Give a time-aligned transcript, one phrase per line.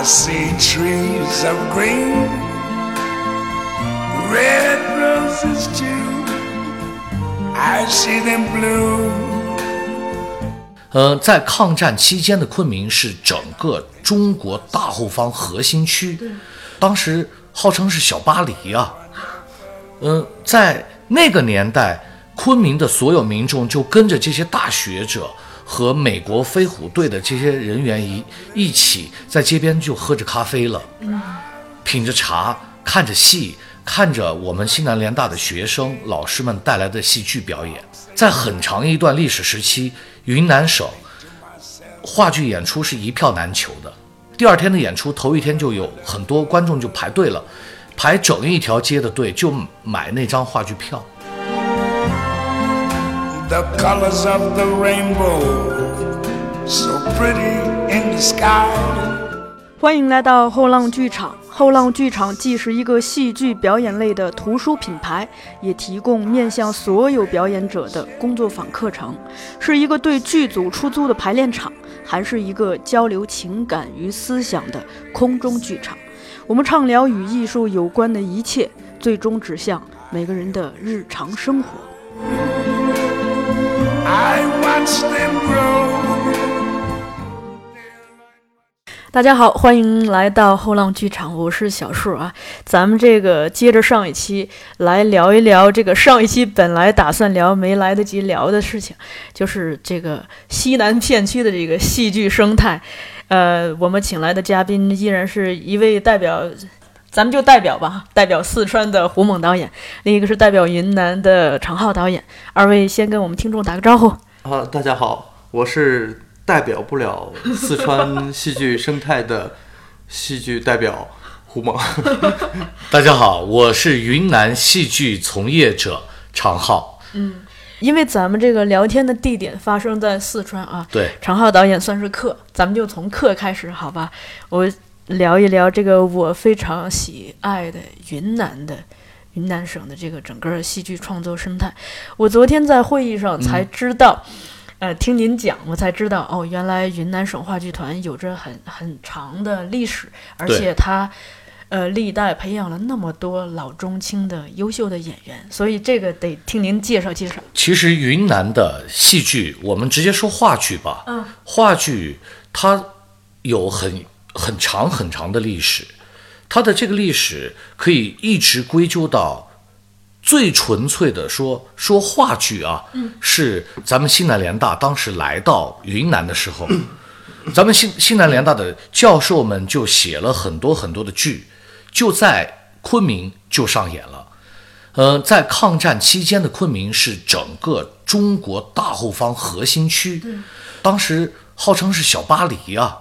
[0.00, 2.26] I see trees of green,
[4.32, 6.24] red roses too.
[7.54, 9.10] I see them blue.
[10.92, 16.18] 呃，在抗战期间的昆明是整个中国大后方核心区，
[16.78, 18.94] 当时号称是小巴黎啊。
[20.00, 22.02] 嗯、在那个年代，
[22.34, 25.28] 昆明的所有民众就跟着这些大学者
[25.70, 30.82] 和美国飞虎队的这些人员一一起在街边就喝着咖啡了，
[31.84, 33.54] 品着茶，看着戏，
[33.84, 37.76] 看着我们西南联大的学生、老师们带来的戏剧表演。
[38.16, 39.92] 在很长一段历史时期，
[40.24, 40.84] 云南省
[42.02, 43.92] 话剧演出是一票难求的。
[44.36, 47.40] 第二天的演出，头一天就有很多观众就排队了，
[47.96, 51.00] 排整一条街的队就买那张话剧票。
[53.50, 55.40] The colors of the rainbow,
[56.68, 57.58] so pretty
[57.90, 58.68] in the sky.
[59.80, 61.34] 欢迎来到后浪剧场。
[61.48, 65.28] 后浪剧场既是一个戏剧表演类的图书品牌，
[65.60, 69.16] 也提供面向所有表演者的工作坊课程，
[69.58, 71.72] 是一个对剧组出租的排练场，
[72.04, 74.80] 还是一个交流情感与思想的
[75.12, 75.98] 空中剧场。
[76.46, 82.49] 我们畅聊与艺术有关的一切，最终指向每个人的日常生活。
[89.12, 92.32] 大家好，欢迎来到后浪剧场，我是小树啊。
[92.64, 98.94] 咱们这个接着上一期来聊一聊这个上一期本来打算聊没来得及聊的事情，
[99.34, 102.80] 就是这个西南片区的这个戏剧生态。
[103.26, 106.44] 呃，我们请来的嘉宾依然是一位代表，
[107.10, 109.70] 咱们就代表吧，代表四川的胡猛导演，
[110.04, 112.22] 另一个是代表云南的常浩导演。
[112.52, 114.06] 二位先跟我们听众打个招呼。
[114.42, 119.56] 啊，大家好，我是代表不了四川戏剧生态的
[120.06, 121.08] 戏剧代表
[121.46, 121.76] 胡猛。
[122.92, 127.00] 大家好，我是云南戏剧从业者常浩。
[127.12, 127.40] 嗯
[127.80, 134.10] 因为咱们这个聊天的地点发生在四川啊，对，常浩导演算是客，咱们就从客开始，好吧？
[134.50, 134.70] 我
[135.10, 137.78] 聊一聊这个我非常喜爱的
[138.10, 138.78] 云南的
[139.34, 141.72] 云南省的这个整个戏剧创作生态。
[142.16, 144.24] 我昨天在会议上才知道，
[144.78, 151.10] 呃，听您讲，我才知道哦，原来云南省话剧团有着很很长的历史，而且它。
[151.70, 157.36] 呃，历代培养了那么多老中青的优秀的演员，所以这个得听您介绍介绍。
[157.54, 161.04] 其实云南的戏剧，我们直接说话剧吧。
[161.06, 162.18] 嗯，话剧
[162.52, 162.84] 它
[163.42, 164.04] 有很
[164.34, 165.86] 很长很长的历史，
[166.48, 169.50] 它的这个历史可以一直归咎到
[170.22, 172.84] 最纯粹的说说话剧啊，
[173.20, 176.68] 是咱们西南联大当时来到云南的时候，
[177.54, 181.46] 咱们西西南联大的教授们就写了很多很多的剧，
[181.90, 184.26] 就在昆明就上演了。
[184.92, 190.22] 呃，在抗战期间的昆明是整个中国大后方核心区，
[190.82, 192.98] 当时号称是小巴黎啊。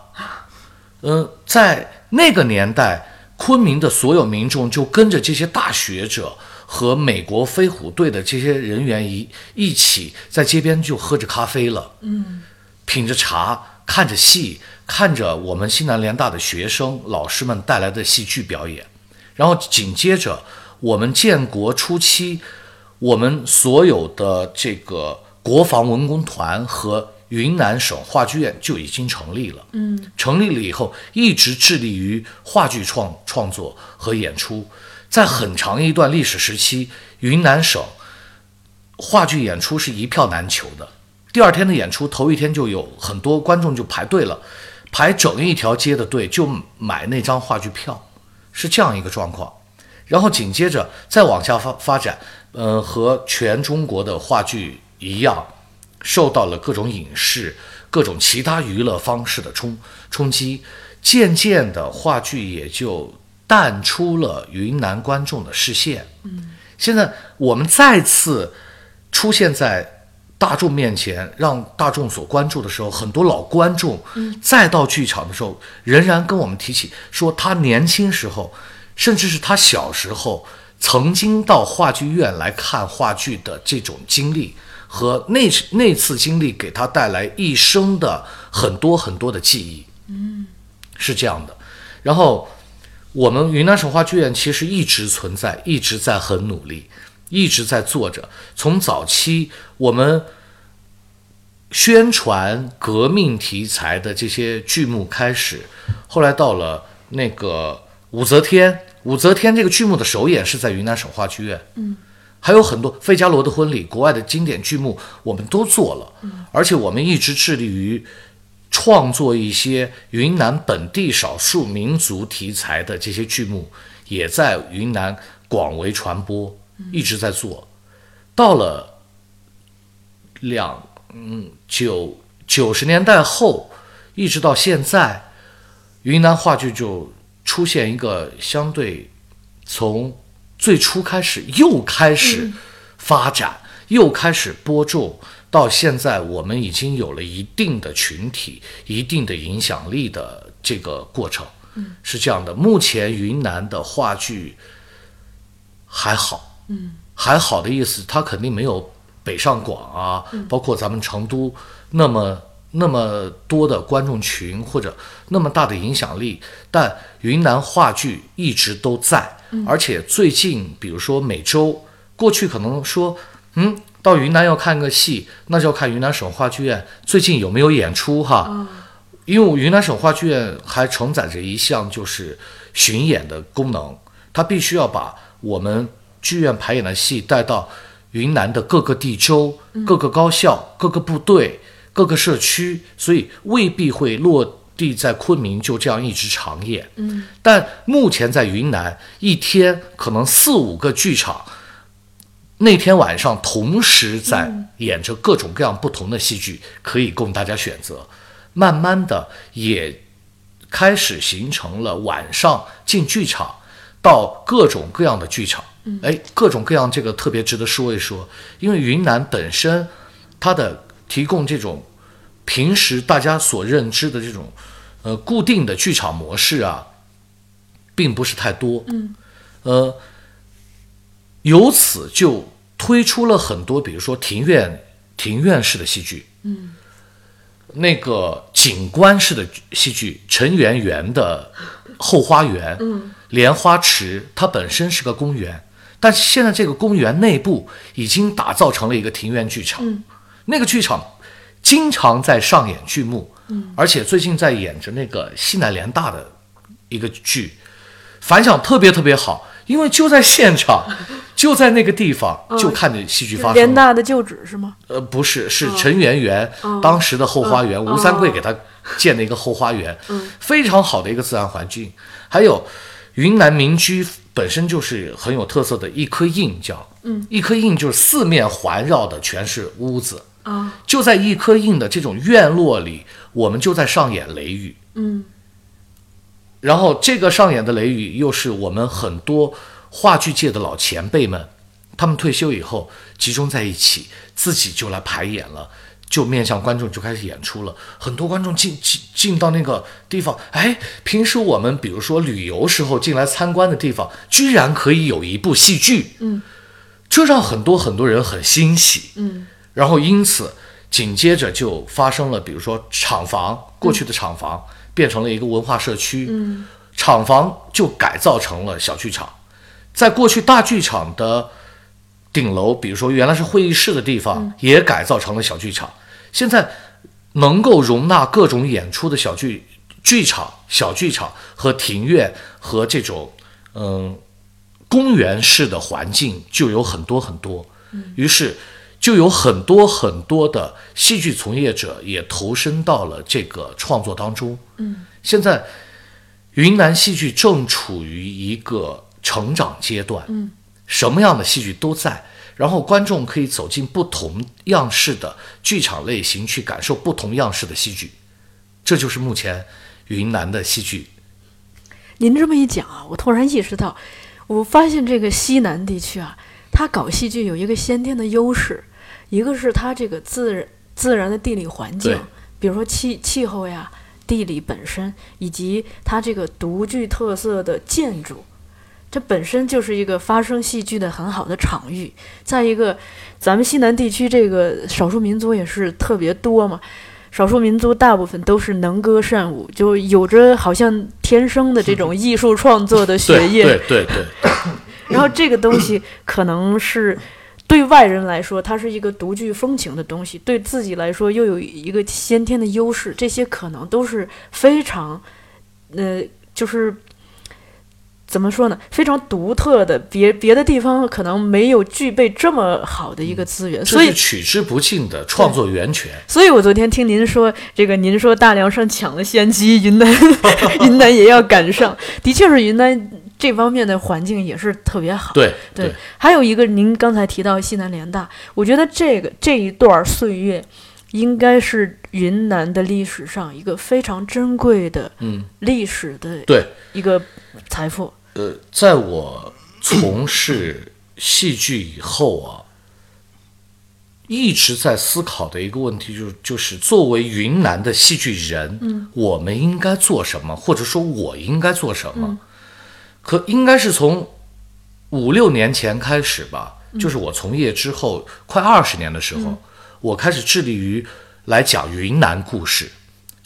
[1.01, 3.05] 嗯、在那个年代，
[3.37, 12.43] 昆明的所有民众就跟着这些大学者和美国飞虎队的这些人员一一起在街边就喝着咖啡了，嗯，
[12.85, 18.85] 品着茶，看着戏，看着我们西南联大的学生、老师们带来的戏剧表演。
[19.35, 20.41] 然后紧接着，
[20.81, 22.41] 我们建国初期，
[22.99, 29.65] 我们所有的这个国防文工团和云南省话剧院就已经成立了。
[29.71, 34.67] 嗯，成立了以后，一直致力于话剧创创作和演出。
[35.09, 36.89] 在很长一段历史时期，
[37.21, 37.83] 云南省
[38.97, 40.87] 话剧演出是一票难求的。
[41.33, 44.39] 第二天的演出，头一天就有很多观众就排队了，
[44.91, 46.47] 排整一条街的队就
[46.77, 48.05] 买那张话剧票。
[48.51, 49.53] 是这样一个状况，
[50.05, 52.17] 然后紧接着再往下发发展，
[52.51, 55.45] 呃，和全中国的话剧一样，
[56.01, 57.55] 受到了各种影视、
[57.89, 59.77] 各种其他娱乐方式的冲
[60.09, 60.63] 冲击，
[61.01, 63.13] 渐渐的话剧也就
[63.45, 66.07] 淡出了云南观众的视线。
[66.23, 68.53] 嗯，现在我们再次
[69.11, 69.95] 出现在。
[70.39, 74.01] 大众面前，让大众所关注的时候，很多老观众
[74.41, 78.53] 再到剧场的时候，仍然跟我们提起说，他年轻时候，
[78.95, 80.47] 甚至是他小时候
[80.79, 84.55] 曾经到话剧院来看话剧的这种经历，
[84.91, 89.85] 和那那次经历给他带来一生的很多很多的记忆。
[90.07, 90.47] 嗯，
[90.97, 91.55] 是这样的。
[92.03, 92.49] 然后，
[93.13, 96.89] 我们云南省话剧院其实一直存在，一直在很努力。
[97.29, 98.27] 一直在做着。
[98.55, 100.23] 从早期我们
[101.69, 105.61] 宣传革命题材的这些剧目开始，
[106.07, 111.61] 后来到了那个武则天，武则天这个剧目的首演是在云南省话剧院。
[111.75, 111.95] 嗯，
[112.39, 118.05] 还有很多费加罗的婚礼，国外的经典剧目我们都做了，而且我们一直致力于
[118.71, 123.69] 创作一些云南本地少数民族题材的这些剧目，
[124.07, 126.55] 也在云南广为传播，
[126.91, 127.67] 一直在做。
[128.35, 128.99] 到了
[130.39, 130.81] 两
[131.13, 133.69] 嗯九九十年代后，
[134.15, 135.31] 一直到现在，
[136.03, 137.11] 云南话剧就
[137.43, 139.09] 出现一个相对
[139.65, 140.15] 从
[140.59, 142.51] 最初开始又开始
[142.97, 145.17] 发展，又开始播种，
[145.49, 151.45] 到现在我们已经有了一定的群体、一定的影响力的这个过程。
[151.75, 152.53] 嗯是这样的。
[152.53, 154.57] 目前云南的话剧
[155.87, 158.91] 还好，嗯，还好的意思，它肯定没有
[159.23, 161.53] 北上广啊，包括咱们成都
[161.91, 162.41] 那么
[162.71, 164.95] 那么多的观众群或者
[165.29, 171.85] 那么大的影响力，但云南话剧一直都在，而且最近，比如说每周，
[172.15, 173.17] 过去可能说，
[173.55, 178.67] 嗯，到云南要看个戏，那就要看云南省话剧院最近有没有演出哈。
[179.25, 182.37] 因为云南省话剧院还承载着一项就是
[182.73, 183.95] 巡演的功能，
[184.33, 185.87] 它必须要把我们
[186.21, 187.69] 剧院排演的戏带到
[188.11, 189.55] 云南的各个地州、
[189.85, 191.59] 各个高校、各个部队、
[191.93, 196.89] 各个社区，所以未必会落地在昆明就这样一直长演。
[196.95, 201.43] 嗯，但目前在云南一天可能四五个剧场，
[202.59, 208.07] 那天晚上同时在演着各种各样不同的戏剧，可以供大家选择。
[208.53, 210.01] 慢慢的也
[210.69, 213.55] 开始形成了晚上进剧场，
[214.01, 215.63] 到各种各样的剧场，
[216.01, 218.27] 哎，各种各样这个特别值得说一说，
[218.59, 219.87] 因为云南本身
[220.39, 221.83] 它的提供这种
[222.45, 224.51] 平时大家所认知的这种
[225.03, 226.87] 呃固定的剧场模式啊，
[227.95, 229.15] 并不是太多，嗯，
[229.63, 229.95] 呃，
[231.43, 234.83] 由此就推出了很多，比如说庭院
[235.17, 236.75] 庭院式的戏剧，嗯。
[237.75, 241.51] 那个景观式的戏剧，陈圆圆的
[241.99, 245.63] 后花园，嗯，莲花池，它本身是个公园，
[245.99, 250.03] 但是现在这个公园内部已经打造成了一个庭院剧场，嗯，
[250.45, 251.05] 那个剧场
[251.61, 256.31] 经常在上演剧目，嗯，而且最近在演着那个西南联大的
[256.87, 257.53] 一个剧，
[258.21, 260.85] 反响特别特别好，因为就在现场，
[261.35, 263.53] 就在那个地方，就看着戏剧发生。
[263.53, 264.75] 联大的旧址是吗？
[264.87, 266.51] 呃，不是，是陈圆圆
[266.81, 268.55] 当时的后花园，吴三桂给他
[268.97, 269.97] 建的一个后花园，
[270.39, 271.91] 非常好的一个自然环境。
[272.27, 272.63] 还有
[273.15, 284.75] 云南民居本身就是很有特色的一颗印叫，嗯，一颗印就是四面环绕的全是屋子，啊，就在一颗印的这种院落里，我们就在上演雷雨。
[284.95, 285.23] 嗯
[286.61, 289.53] 然后这个上演的雷雨又是我们很多
[289.89, 291.47] 话剧界的老前辈们，
[291.95, 295.69] 他们退休以后集中在一起，自己就来排演了，
[296.09, 297.73] 就面向观众就开始演出了。
[297.97, 306.41] 很多观众进进进到那个地方，哎，平时我们比如说旅游时候进来参观的地方，居然可以有一部戏剧，嗯，
[307.07, 309.11] 这让很多很多人很欣喜。
[309.15, 310.55] 嗯然后因此
[310.89, 316.65] 紧接着就发生了，比如说厂房过去的厂房变成了一个文化社区，嗯。
[316.97, 319.29] 厂房就改造成了小剧场，
[319.93, 321.49] 在过去大剧场的
[322.33, 325.89] 顶楼，比如说原来是会议室的地方，也改造成了小剧场。
[326.33, 326.69] 现在
[327.33, 329.65] 能够容纳各种演出的小剧
[330.03, 333.31] 剧场、小剧场和庭院和这种
[333.75, 334.19] 嗯
[334.89, 337.65] 公园式的环境就有很多很多，
[338.15, 338.57] 于是
[338.99, 344.59] 就有很多很多的戏剧从业者也投身到了这个创作当中。
[344.77, 345.65] 嗯，现在
[346.53, 350.51] 云南戏剧正处于一个成长阶段，嗯，
[350.85, 352.25] 什么样的戏剧都在，
[352.55, 358.11] 然后观众可以走进不同样式的剧场类型去感受不同样式的戏剧，
[358.83, 359.65] 这就是目前
[360.07, 361.07] 云南的戏剧。
[362.17, 363.95] 您这么一讲啊，我突然意识到，
[364.47, 366.37] 我发现这个西南地区啊，
[366.69, 368.83] 它搞戏剧有一个先天的优势，
[369.29, 372.17] 一个是它这个自然自然的地理环境，
[372.59, 373.89] 比如说气气候呀、
[374.27, 378.43] 地理本身，以及它这个独具特色的建筑，
[379.09, 382.11] 这本身就是一个发生戏剧的很好的场域。
[382.43, 382.97] 再一个，
[383.39, 386.79] 咱们西南地区这个少数民族也是特别多嘛。
[387.31, 393.63] 少数民族大部分都是能歌善舞，就有着好像天生的这种艺术创作的血液。
[393.63, 394.49] 对对对对，
[395.09, 397.15] 然后这个东西可能是
[397.69, 403.13] 对外人来说，它是一个独具风情的东西；对自己来说，又有一个先天的优势。
[403.15, 405.21] 这些可能都是非常，
[405.95, 406.23] 呃，
[406.55, 406.93] 就是
[408.29, 408.79] 怎么说呢？
[408.91, 416.11] 非常独特的，别别的地方可能没有具备这么好的一个资源，所以取之不尽的创作源泉。
[416.27, 420.07] 所以我昨天听您说，这个您说大凉山抢了先机，云南
[420.85, 423.09] 云南也要赶上，的确是云南
[423.39, 425.33] 这方面的环境也是特别好。
[425.33, 430.63] 对对，还有一个您刚才提到西南联大，我觉得这个这一段岁月，
[431.13, 436.63] 应该是云南的历史上一个非常珍贵的嗯，历史的对。
[436.93, 437.19] 一个
[437.69, 438.13] 财富。
[438.33, 442.63] 呃，在我从事戏剧以后啊，
[444.27, 452.37] 一直在思考的一个问题，就是就是作为云南的戏剧人，嗯，我们应该做什么，或者说我应该做什么？
[453.21, 454.29] 可应该是从
[455.09, 459.61] 五六年前开始吧，就是我从业之后快二十年的时候，
[459.99, 461.05] 我开始致力于
[461.45, 462.91] 来讲云南故事。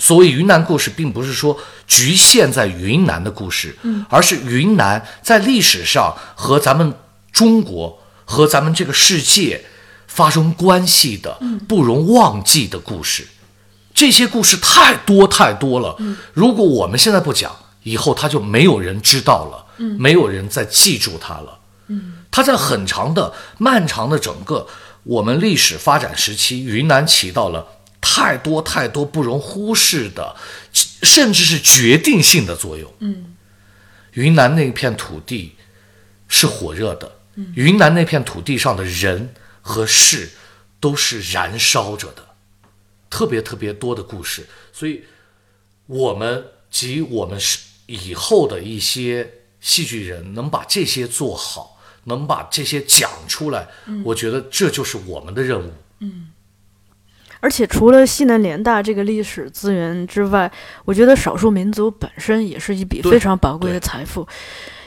[0.03, 1.57] 所谓云南故事，并不是说
[1.87, 6.93] 局限在云南的故事，嗯，而是云南在历史上和咱们
[7.31, 9.63] 中国和咱们这个世界
[10.05, 13.25] 发生关系的不容忘记的故事。
[13.93, 15.95] 这些故事太多太多了，
[16.33, 19.65] 如果我们现在不讲，以后他就没有人知道了，
[19.97, 21.59] 没有人再记住它了。
[22.29, 24.67] 它在很长的、漫长的整个
[25.03, 27.65] 我们历史发展时期，云南起到了
[28.03, 30.35] 太多太多不容忽视的，
[30.73, 32.93] 甚至是决定性的作用。
[32.99, 33.35] 嗯，
[34.11, 35.55] 云南那片土地
[36.27, 37.19] 是火热的，
[37.55, 40.29] 云南那片土地上的人和事
[40.81, 42.27] 都是燃烧着的，
[43.09, 44.45] 特别特别多的故事。
[44.73, 45.05] 所以，
[45.85, 49.31] 我们及我们是以后的一些
[49.61, 53.69] 戏剧人，能把这些做好，能把这些讲出来，
[54.03, 55.73] 我觉得这就是我们的任务。
[57.43, 60.49] 而且除了西南联大这个历史资源之外，
[60.85, 64.25] 我觉得少数民族本身也是一笔非常宝贵的财富，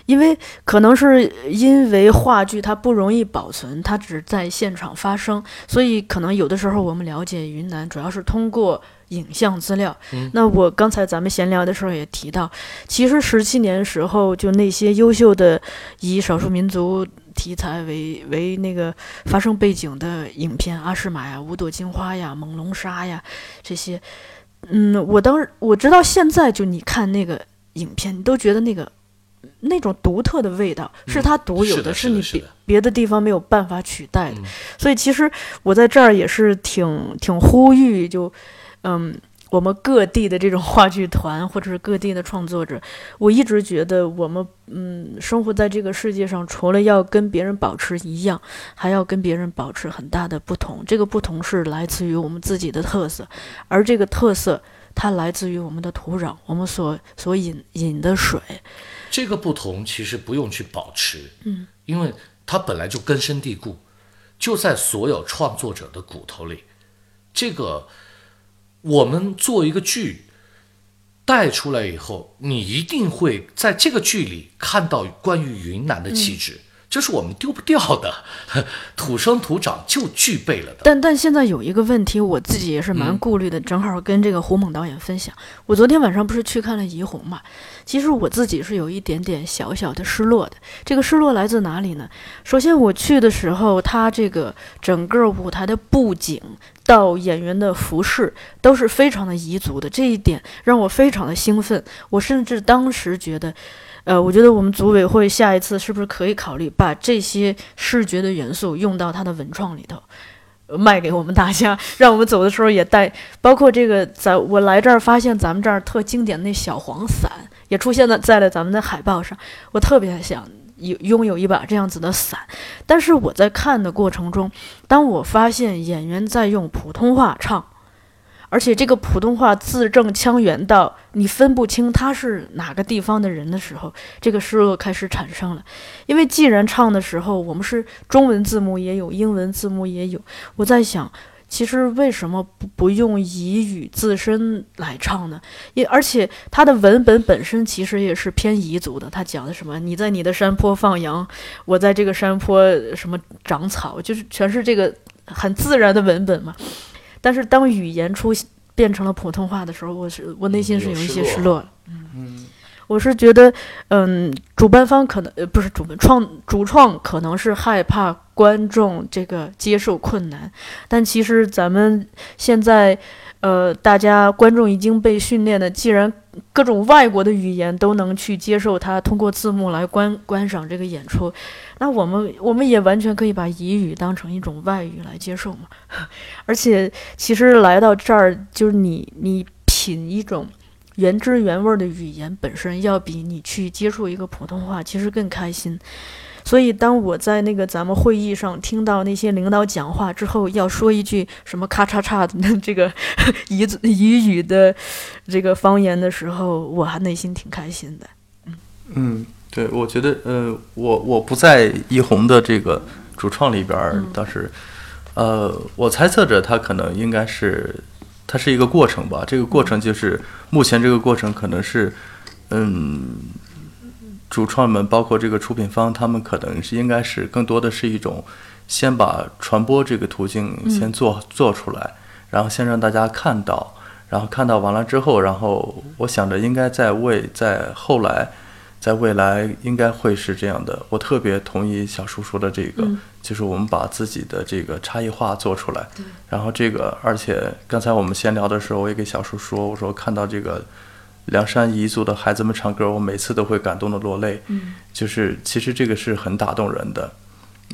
[0.06, 9.96] 因为可能是因为话剧它不容易保存，它只在现场发生，所以可能有的时候我们了解云南主要是通过影像资料。
[10.12, 12.50] 嗯那我刚才咱们闲聊的时候也提到，
[12.88, 15.60] 其实十七年时候就那些优秀的
[16.00, 18.94] 以少数民族题材为为那个
[19.26, 23.22] 发生背景的影片，《阿诗玛》呀，《五朵金花》呀，《猛龙沙》呀，
[23.62, 24.00] 这些，
[24.68, 27.40] 嗯，我当时我直到现在，就你看那个
[27.74, 28.90] 影片，你都觉得那个
[29.66, 34.38] 那种独特的味道是它独有是的是你别是的别的地方没有办法取代的。
[34.40, 34.44] 嗯
[34.78, 35.30] 所以其实
[35.62, 38.32] 我在这儿也是挺挺呼吁，就
[38.82, 39.14] 嗯。
[39.48, 42.82] 我们各地的这种话剧团，或者是各地的创作者，
[43.16, 48.38] 我一直觉得我们嗯，生活在这个世界上，除了要跟别人保持一样，
[48.74, 50.82] 还要跟别人保持很大的不同。
[50.84, 53.26] 这个不同是来自于我们自己的特色，
[53.68, 54.60] 而这个特色
[54.96, 58.40] 它来自于我们的土壤，我们所所饮饮的水。
[59.10, 62.12] 这个不同其实不用去保持，嗯，因为
[62.44, 63.78] 它本来就根深蒂固，
[64.38, 66.64] 就在所有创作者的骨头里。
[67.32, 67.88] 这个
[68.82, 70.24] 我们做一个剧
[71.24, 76.60] 带出来以后，你一定会在这个剧里看到关于云南的气质，
[76.96, 78.10] 这是我们丢不掉的，
[78.96, 80.78] 土生土长就具备了的。
[80.82, 85.34] 但但现在有一个问题，我自己也是蛮嗯顾虑的，正好跟这个胡猛导演分享。
[85.66, 87.42] 我昨天晚上不是去看了《怡红》嘛，
[87.84, 90.52] 其实我自己是有一点点小小的失落的。
[90.86, 92.08] 这个失落来自哪里呢？
[92.44, 96.40] 首先我去的时候，它这个整个舞台的布景
[96.82, 101.84] 到演员的服饰都是非常的彝族的，这一点让我非常的兴奋。
[102.08, 103.52] 我甚至当时觉得。
[104.06, 110.00] 呃，我觉得我们组委会下一次是不是可以考虑把这些视觉的元素用到它的文创里头？
[110.78, 117.30] 卖给我们大家， 让我们走的时候也带，包括这个，在我来这儿发现咱们这儿特经典那小黄伞
[117.68, 119.38] 也出现了在了咱们的海报上，
[119.70, 120.44] 我特别想
[120.76, 122.40] 有拥有一把这样子的伞，
[122.84, 124.50] 但是我在看的过程中，
[124.88, 127.64] 当我发现演员在用普通话唱，
[128.48, 135.64] 而且这个普通话字正腔圆到你分不清他是哪个地方的人的时候，这个失落开始产生了。
[136.06, 140.20] 因为既然唱的时候我们是中文字幕也有，英文字幕也有，
[140.54, 141.10] 我在想，
[141.48, 145.40] 其实为什么不不用彝语自身来唱呢？
[145.74, 149.78] 也而且它的文本本身其实也是偏彝族的，它讲的什么？
[149.80, 151.26] 你在你的山坡放羊，
[151.64, 152.62] 我在这个山坡
[152.94, 154.94] 什么长草，就是全是这个
[155.26, 156.54] 很自然的文本嘛。
[157.26, 158.32] 但是当语言出
[158.76, 161.68] 变成了普通话的时候，我是我内心是有一些失落的。
[161.88, 162.46] 嗯，
[162.86, 163.52] 我是觉得，
[163.88, 170.48] 嗯，主办方可能呃不是主办创主创可能是害怕观众这个接受困难，
[170.86, 172.06] 但其实咱们
[172.36, 172.96] 现在，
[173.40, 176.12] 呃，大家观众已经被训练的，既然
[176.52, 181.32] 各种外国的语言都能去接受它，通过字幕来观观赏这个演出。
[181.78, 185.68] 那我们我们也完全可以把彝语当成一种外语来接受嘛。
[186.46, 190.46] 而且其实来到这儿，就是你你品一种
[190.96, 195.78] 原汁原味的语言本身，要比你去接触一个普通话其实更开心。
[196.46, 202.88] 所以，当我在那个咱们会议上听到那些领导讲话之后，要说一句什么“咔嚓嚓”的 这个
[203.48, 204.72] 彝族彝语的
[205.26, 208.06] 这个方言的时候，我还内心挺开心的。
[208.94, 212.80] 嗯，对，我觉得，呃，我我不在一红的这个
[213.16, 214.48] 主创里边儿，倒是，
[215.14, 217.74] 呃，我猜测着他可能应该是，
[218.24, 219.24] 它是一个过程吧。
[219.26, 221.92] 这个过程就是目前这个过程可能是，
[222.50, 223.04] 嗯。
[224.28, 228.24] 主创们，包括这个出品方，他们可能是应该是更多的是一种，
[228.66, 231.94] 先把传播这个途径先做做出来，
[232.30, 233.74] 然后先让大家看到，
[234.08, 238.28] 然后看到完了之后，然后我想着应该在未在后来，
[238.80, 240.84] 在未来应该会是这样的。
[240.88, 242.84] 我特别同意小叔说的这个，
[243.22, 245.86] 就是我们把自己的这个差异化做出来，
[246.28, 250.62] 然后这个，而且刚才我们闲聊的时候，我也给小叔说，我说看到这个。
[251.26, 254.42] 凉山彝族的孩子们唱歌，我每次都会感动的落泪。
[254.46, 257.12] 嗯，就是其实这个是很打动人的。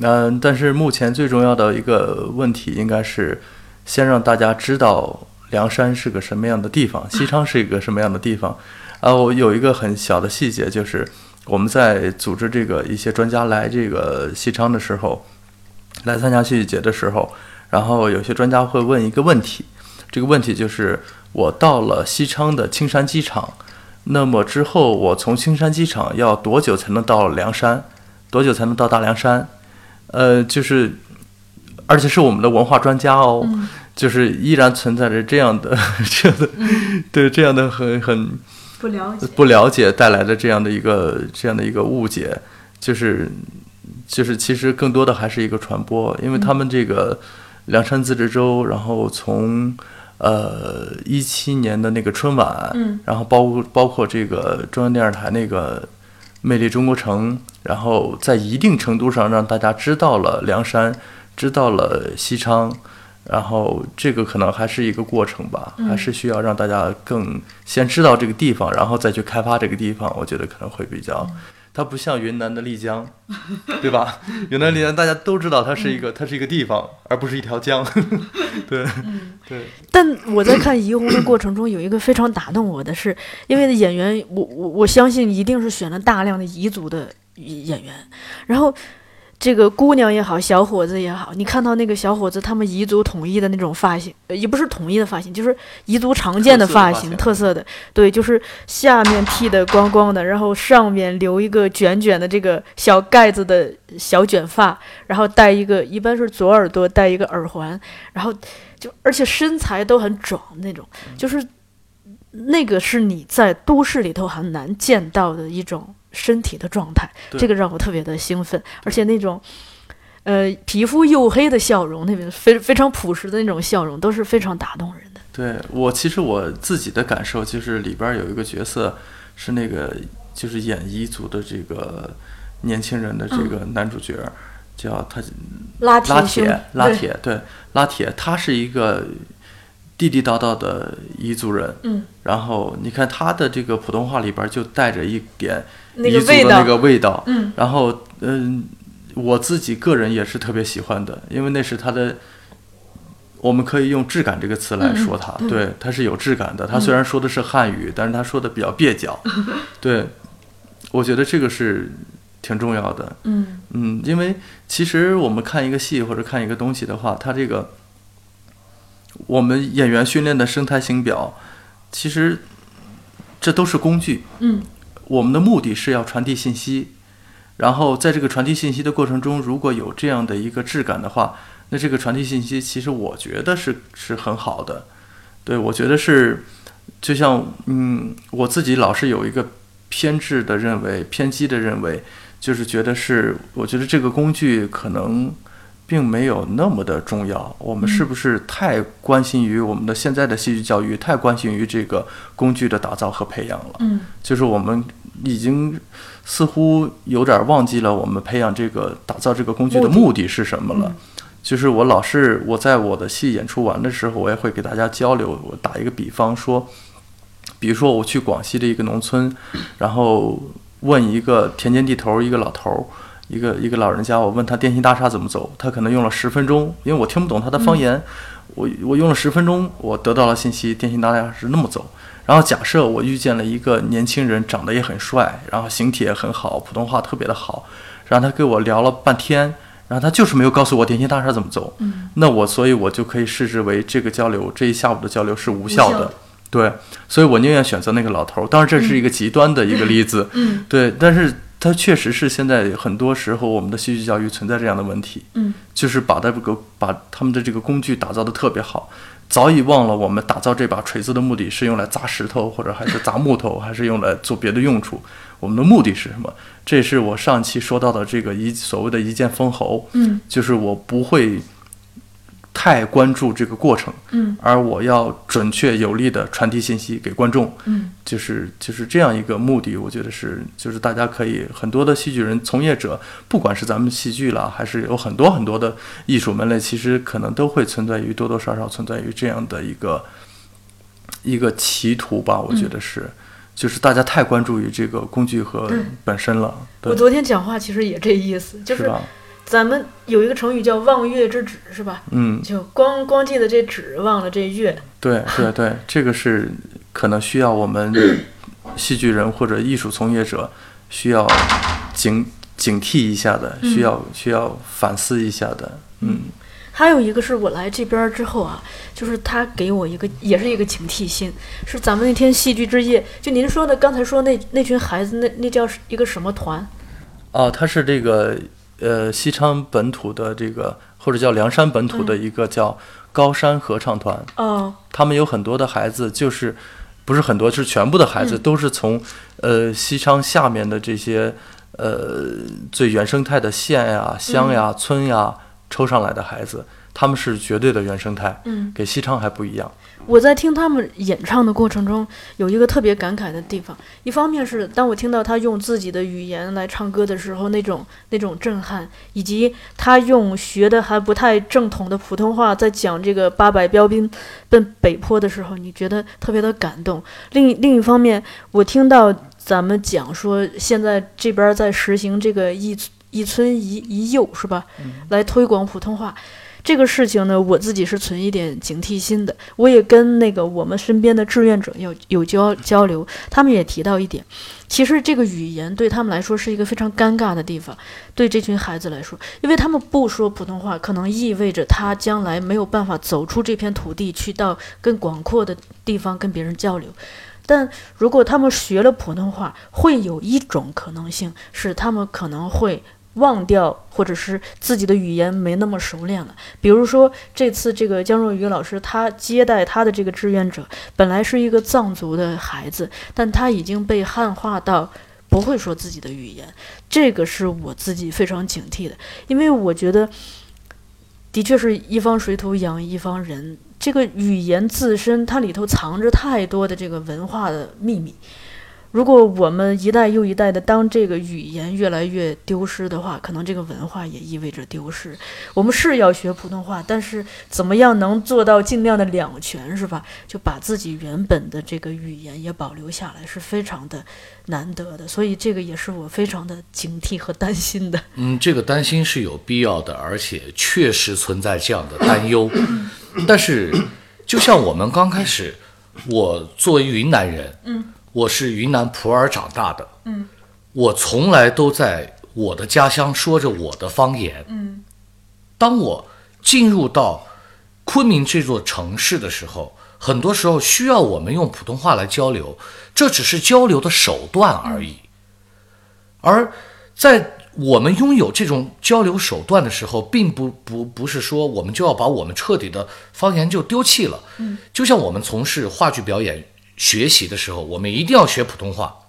[0.01, 3.39] 嗯，但是目前最重要的一个问题，应该是
[3.85, 8.57] 先让大家知道凉山是个什么样的地方， 西昌是一个什么样的地方。
[9.01, 11.07] 啊，我有一个很小的细节，就是
[11.45, 15.23] 我们在组织这个一些专家来这个西昌的时候，
[16.05, 17.31] 来参加戏剧节的时候，
[17.69, 19.63] 然后有些专家会问一个问题，
[20.09, 20.99] 这个问题就是。
[21.33, 23.53] 我到了西昌的青山机场，
[24.05, 27.83] 那么之后我从青山机场要多久才能到凉山？
[28.29, 29.47] 多久才能到大凉山？
[30.07, 30.95] 呃，就是，
[31.87, 33.47] 而且是我们的文化专家哦，
[33.95, 36.49] 就是依然存在着这样的 这样的
[37.11, 38.37] 对这样的很很
[38.79, 42.39] 不了解不了解带来的这样的一个这样的一个误解，
[42.79, 43.31] 就是
[44.07, 47.19] 就是其实更多的还是一个传播，因为他们这个
[47.65, 49.75] 凉山自治州，然后从。
[50.23, 55.81] 呃，一七年的那个春晚，嗯，然后包包括这个中央电视台那个
[56.41, 57.33] 《魅力中国城》，
[57.63, 60.95] 然后在一定程度上让大家知道了梁山，
[61.35, 62.73] 知道了西昌，
[63.25, 71.29] 然后这个可能还是一个过程吧，还是需要让大家更先知道这个地方，然后再去开发这个地方，我觉得可能会比较。
[71.73, 73.09] 它不像云南的丽江，
[73.81, 74.19] 对吧？
[74.49, 77.83] 云南丽江大家都知道，它是一个，它是一个地方，而不是一条江。
[78.69, 78.85] 对，
[79.47, 79.65] 对。
[79.91, 83.15] 但我在看《怡红》的过程中，有一个非常打动我的是，
[83.47, 87.93] 因为演员，我我我相信一定是选了大量的彝族的演员，
[88.45, 88.73] 然后。
[89.43, 95.53] 这个姑娘也好，小伙子也好，你看到那个小伙子，他们彝族统一的那种发型，也不是统一的发型，就是
[95.87, 107.77] 彝族常见的发型，特色的，对，就是下面剃的光光的，然后上面留一个卷卷的这个小盖子的小卷发，然后戴一个，一般是左耳朵戴一个耳环，
[108.13, 108.33] 然后
[108.79, 111.45] 就而且身材都很壮那种，就是
[112.31, 115.93] 那个是你在都市里头很难见到的一种。
[116.13, 119.41] 身体的状态，这个让我特别的兴奋，而且那种，
[120.23, 125.19] 呃，皮肤黝黑的笑容，那边非非常朴实的那种笑容，都是非常打动人的。
[125.33, 128.97] 对我，其实我自己的感受就是，里边有一个角色
[129.35, 129.93] 是那个，
[130.33, 132.09] 就是演彝族的这个
[132.61, 134.15] 年轻人的这个男主角，
[134.77, 135.21] 叫他
[135.79, 137.41] 拉铁，拉铁，对，
[137.73, 139.05] 拉铁，他是一个。
[140.03, 145.63] 地地道道的彝族人，嗯，然后你看他的这个普通话里边就带着一点
[145.95, 148.65] 彝族的那个味道，嗯，然后嗯，
[149.13, 152.17] 我自己个人也是特别喜欢的，因为那是他的，
[153.37, 156.67] 我们可以用质感这个词来说他，对，他是有质感的。
[156.67, 159.17] 他虽然说的是汉语，但是他说的比较蹩脚，
[159.79, 160.05] 对，
[160.91, 161.89] 我觉得这个是
[162.41, 163.61] 挺重要的，嗯。
[163.71, 164.35] 嗯，因为
[164.67, 167.69] 其实我们看一个戏或者看一个东西的话，他这个。
[169.27, 171.39] 我们演员训练的生态型表，
[171.91, 172.43] 其实
[173.39, 174.23] 这都是工具。
[174.39, 174.61] 嗯，
[175.05, 176.89] 我们的目的是要传递信息，
[177.57, 181.37] 然后在这个传递信息的过程中，如果有这样的一个质感的话，
[181.69, 184.87] 那这个传递信息其实我觉得是是很好的。
[185.43, 186.43] 对，我觉得是，
[187.01, 189.49] 就像嗯，我自己老是有一个
[189.89, 192.03] 偏执的认为，偏激的认为，
[192.39, 195.33] 就是觉得是，我觉得这个工具可能。
[195.93, 197.55] 并没有那么的重要。
[197.59, 202.03] 我们是不是太关心于我们的现在的戏剧教育，太关心于这个
[202.35, 203.75] 工具的打造和培养了？
[203.77, 204.83] 嗯，就是我们
[205.23, 205.79] 已经
[206.25, 210.91] 似乎有点忘记了我们培养这个、打造这个工具的目的是什么了。
[211.43, 215.39] 就是我老是我在我的戏演出完的时候，我也会给大家交流。
[215.43, 216.67] 我打一个比方说，
[217.59, 219.31] 比如说我去广西的一个农村，
[219.77, 220.41] 然后
[220.79, 222.81] 问一个田间地头一个老头儿，
[223.33, 228.01] 一个一个老人家，我问他电信大厦怎么走，他可能用了十分钟，因为我听不懂他的方言，
[228.55, 231.89] 我我用了十分钟，我得到了信息，电信大厦是那么走。
[232.25, 237.65] 然后假设我遇见了一个年轻人，长得也很帅，然后形体也很好，普通话特别的好，
[238.07, 239.53] 然后他跟我聊了半天，
[239.89, 241.75] 然后他就是没有告诉我电信大厦怎么走。
[241.79, 245.97] 嗯，那我所以，我就可以视之为这个交流这一下午的交流是无效的。
[245.97, 246.13] 无效的
[246.53, 246.71] 对，
[247.09, 248.47] 所以我宁愿选择那个老头儿。
[248.47, 250.29] 当然，这是一个极端的一个例子。
[250.33, 255.23] 嗯，对，但是它确实是现在很多时候我们的戏剧教育存在这样的问题。
[255.35, 258.89] 嗯，就是把这个把他们的这个工具打造的特别好，
[259.29, 265.01] 早已忘了我们打造这把锤子的目的是用来砸石头，或者还是砸木头，还是用来做别的用处。
[265.39, 266.33] 我们的目的是什么？
[266.65, 269.89] 这也是我上期说到的这个一所谓的一剑封喉。
[269.93, 271.39] 嗯，就是我不会
[272.53, 290.05] 太关注这个过程，嗯，而我要准确有力的传递信息给观众，嗯，就是就是这样一个目的，我觉得是就是大家可以很多的戏剧人从业者，不管是咱们戏剧啦，还是有很多很多的艺术门类，其实可能都会存在于多多少少存在于这样的一个
[291.23, 293.09] 一个歧途吧，我觉得是。
[293.55, 295.71] 就是大家太关注于这个工具和
[296.03, 298.91] 本身了，我昨天讲话其实也这意思，就是？
[299.45, 302.01] 咱们有一个成语叫望月之止，是吧？
[302.11, 304.77] 嗯，就光光记得这止，忘了这月。
[304.99, 306.49] 对对对， 这个是
[306.91, 307.93] 可能需要我们
[308.75, 310.49] 戏剧人或者艺术从业者
[310.89, 311.27] 需要
[311.93, 312.25] 警
[312.57, 315.79] 警惕一下的，需要需要反思一下的。
[315.99, 316.21] 嗯
[316.75, 318.59] 还有一个是我来这边儿之后啊，
[318.95, 321.31] 就是他给我一个，也是一个警惕心，
[321.67, 326.67] 是咱们那天戏剧之夜，就您说的刚才说那那群孩子，那那叫一个什么团？
[327.31, 328.35] 哦，他是这个
[328.83, 332.77] 呃西昌本土的这个或者叫凉山本土的一个叫
[333.11, 336.55] 高山合唱团，哦，他们有很多的孩子就是。
[337.05, 338.97] 不是很多，是全部的孩子、都是从，
[339.41, 341.35] 呃，西昌下面的这些，
[341.73, 342.31] 呃，
[342.71, 345.35] 最原生态的县呀、乡呀、村呀
[345.69, 349.69] 抽上来的孩子，他们是绝对的原生态，嗯，给西昌还不一样。
[350.05, 352.05] 我在听他们演唱的过程中，
[352.37, 353.75] 有一个特别感慨的地方。
[354.03, 364.09] 一方面是当我听到他用自己的语言来唱歌的时候，那种那种震撼，以及他用学的还不太正统的普通话在讲这个八百标兵
[364.49, 367.01] 奔北坡的时候，你觉得特别的感动。
[367.31, 372.77] 另另一方面，我听到咱们讲说，现在这边在实行这个一
[373.11, 374.65] 一村一一幼是吧，
[375.09, 376.13] 来推广普通话。
[376.63, 379.35] 这个事情呢，我自己是存一点警惕心的。
[379.57, 384.23] 我也跟那个我们身边的志愿者有有交交流，他们也提到一点，
[384.69, 387.77] 其实这个语言对他们来说是一个非常尴尬的地方。
[388.15, 396.89] 对这群孩子来说，因为他们不说普通话，可能意味着他将来没有办法走出这片土地，去到更广阔的地方跟别人交流。
[397.45, 402.81] 但如果他们学了普通话，会有一种可能性是他们可能会
[403.15, 406.35] 忘掉，或者是自己的语言没那么熟练了。
[406.59, 414.91] 比如说这次这个江若愚老师，他接待他的这个志愿者，本来是一个藏族的孩子，但他已经被汉化到
[415.29, 416.53] 不会说自己的语言，
[416.89, 418.95] 这个是我自己非常警惕的，
[419.27, 420.09] 因为我觉得。
[421.31, 428.13] 的确是一方水土养一方人，这个语言自身它里头藏着太多的这个文化的秘密。
[428.93, 435.17] 如果我们一代又一代的当这个语言越来越丢失的话，可能这个文化也意味着丢失。
[435.55, 440.05] 我们是要学普通话，但是怎么样能做到尽量的两全，是吧？
[440.27, 444.05] 就把自己原本的这个语言也保留下来，是非常的
[444.45, 445.07] 难得的。
[445.07, 447.99] 所以这个也是我非常的警惕和担心的。
[448.13, 452.47] 嗯，这个担心是有必要的，而且确实存在这样的担忧。
[453.27, 453.73] 但是，
[454.27, 455.55] 就像我们刚开始，
[456.05, 460.29] 我作为云南人，嗯，我是云南普洱长大的，嗯，
[460.71, 464.83] 我从来都在我的家乡说着我的方言，嗯，
[465.57, 466.05] 当我
[466.41, 467.25] 进入到
[467.83, 472.55] 昆明这座城市的时候，很多时候需要我们用普通话来交流，
[472.93, 474.97] 这只是交流的手段而已。
[476.21, 476.53] 而
[476.95, 484.21] 在我们拥有这种交流手段的时候，并不不不是说我们就要把我们彻底的方言就丢弃了。
[484.37, 486.43] 嗯，就像我们从事话剧表演
[486.75, 488.99] 学习的时候，我们一定要学普通话。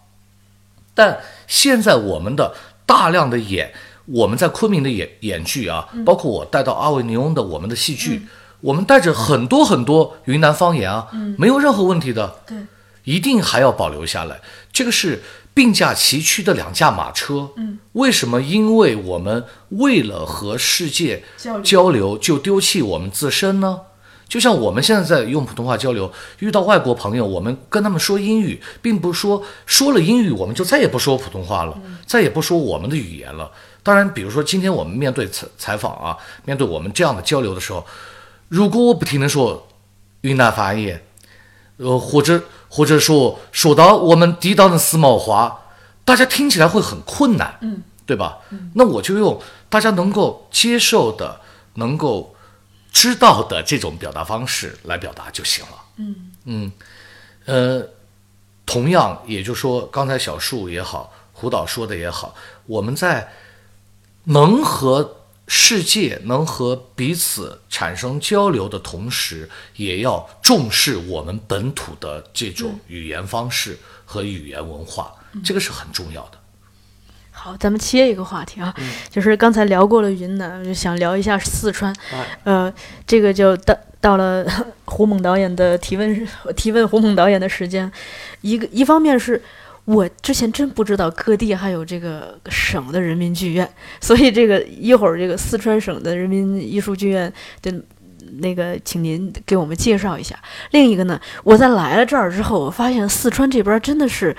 [0.94, 2.54] 但现在我们的
[2.86, 3.72] 大量的演，
[4.06, 8.26] 我们在昆明的演演剧啊，包括我带到阿维尼翁的我们的戏剧，
[8.60, 12.36] 我们带着很多很多云南方言啊，没有任何问题的。
[12.46, 12.58] 对，
[13.04, 14.40] 一定还要保留下来。
[14.72, 15.22] 这个是
[15.52, 17.50] 并驾齐驱的两驾马车。
[17.56, 18.40] 嗯，为什么？
[18.40, 21.24] 因为我们为了和世界
[21.62, 23.80] 交流，就丢弃我们自身呢？
[24.34, 33.48] 就像我们现在在用普通话交流，遇到外国朋友，我们跟他们说英语，并不是说说了英语我们就再也不说普通话了，再也不说我们的语言了。
[33.84, 37.86] 当然，比如说今天我们面对采采访啊，面对我们这样的交流的时候，
[38.48, 39.68] 如果我不停的说
[40.22, 41.00] 云南方言，
[41.76, 45.60] 呃，或者或者说说到我们地道的四毛话，
[46.04, 48.38] 大家听起来会很困难，嗯，对吧？
[48.74, 51.40] 那我就用大家能够接受的、
[51.74, 52.33] 能够
[52.94, 55.84] 知道的这种表达方式来表达就行了。
[55.96, 56.72] 嗯嗯，
[57.44, 57.86] 呃，
[58.64, 62.34] 同样，也就是说，刚才小树也好，胡导说的也好，
[62.66, 63.32] 我们在
[64.24, 65.16] 能和
[65.48, 75.12] 世界、能和彼此产生交流的同时，也要重视我们本土的这种语言方式和语言文化，
[75.44, 76.38] 这个是很重要的。
[77.44, 78.74] 好，咱们切一个话题啊，
[79.10, 81.94] 就是刚才聊过了云南，就想聊一下四川。
[82.42, 82.72] 呃，
[83.06, 84.46] 这个就到到了
[84.86, 86.26] 胡猛导演的提问
[86.56, 87.92] 提问胡猛导演的时间。
[88.40, 89.38] 一个一方面是
[89.84, 97.30] 我之前真不知道各地还有这个省的人民剧院，所以这个一会儿这个四川省的人民艺术剧院
[97.60, 97.70] 的。
[98.40, 100.34] 那个，请您给我们介绍一下。
[100.70, 104.34] 另一个呢，我在来了这儿之后，我发现四川这边真的是。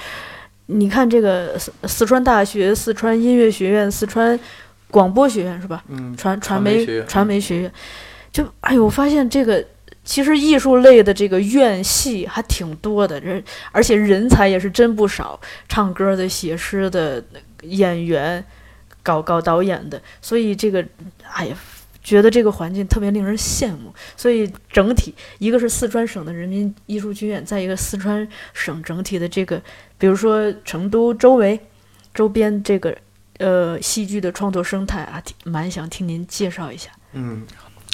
[0.67, 4.39] 你看这个四四川大学、四川音乐学院、四川
[4.89, 5.84] 广播学院是吧？
[5.89, 7.71] 嗯，传传媒传媒学院，
[8.32, 9.63] 就哎呦，我发现这个
[10.04, 17.23] 其实艺术类的这个院系还挺多的，人而且人才也是真不少，唱歌的、写诗的、
[17.62, 18.43] 演员、
[19.04, 20.84] 搞搞导演的，所以这个
[21.32, 21.56] 哎呀。
[22.06, 29.60] 觉得这个环境特别令人羡慕，所以整体一个是四川省的人民艺术剧院，再一个四川省整体的这个，
[29.98, 31.60] 比如说成都周围、
[32.13, 32.96] 周边这个
[33.39, 36.91] 呃戏剧的创作生态啊，蛮想听您介绍一下。
[37.13, 37.41] 嗯，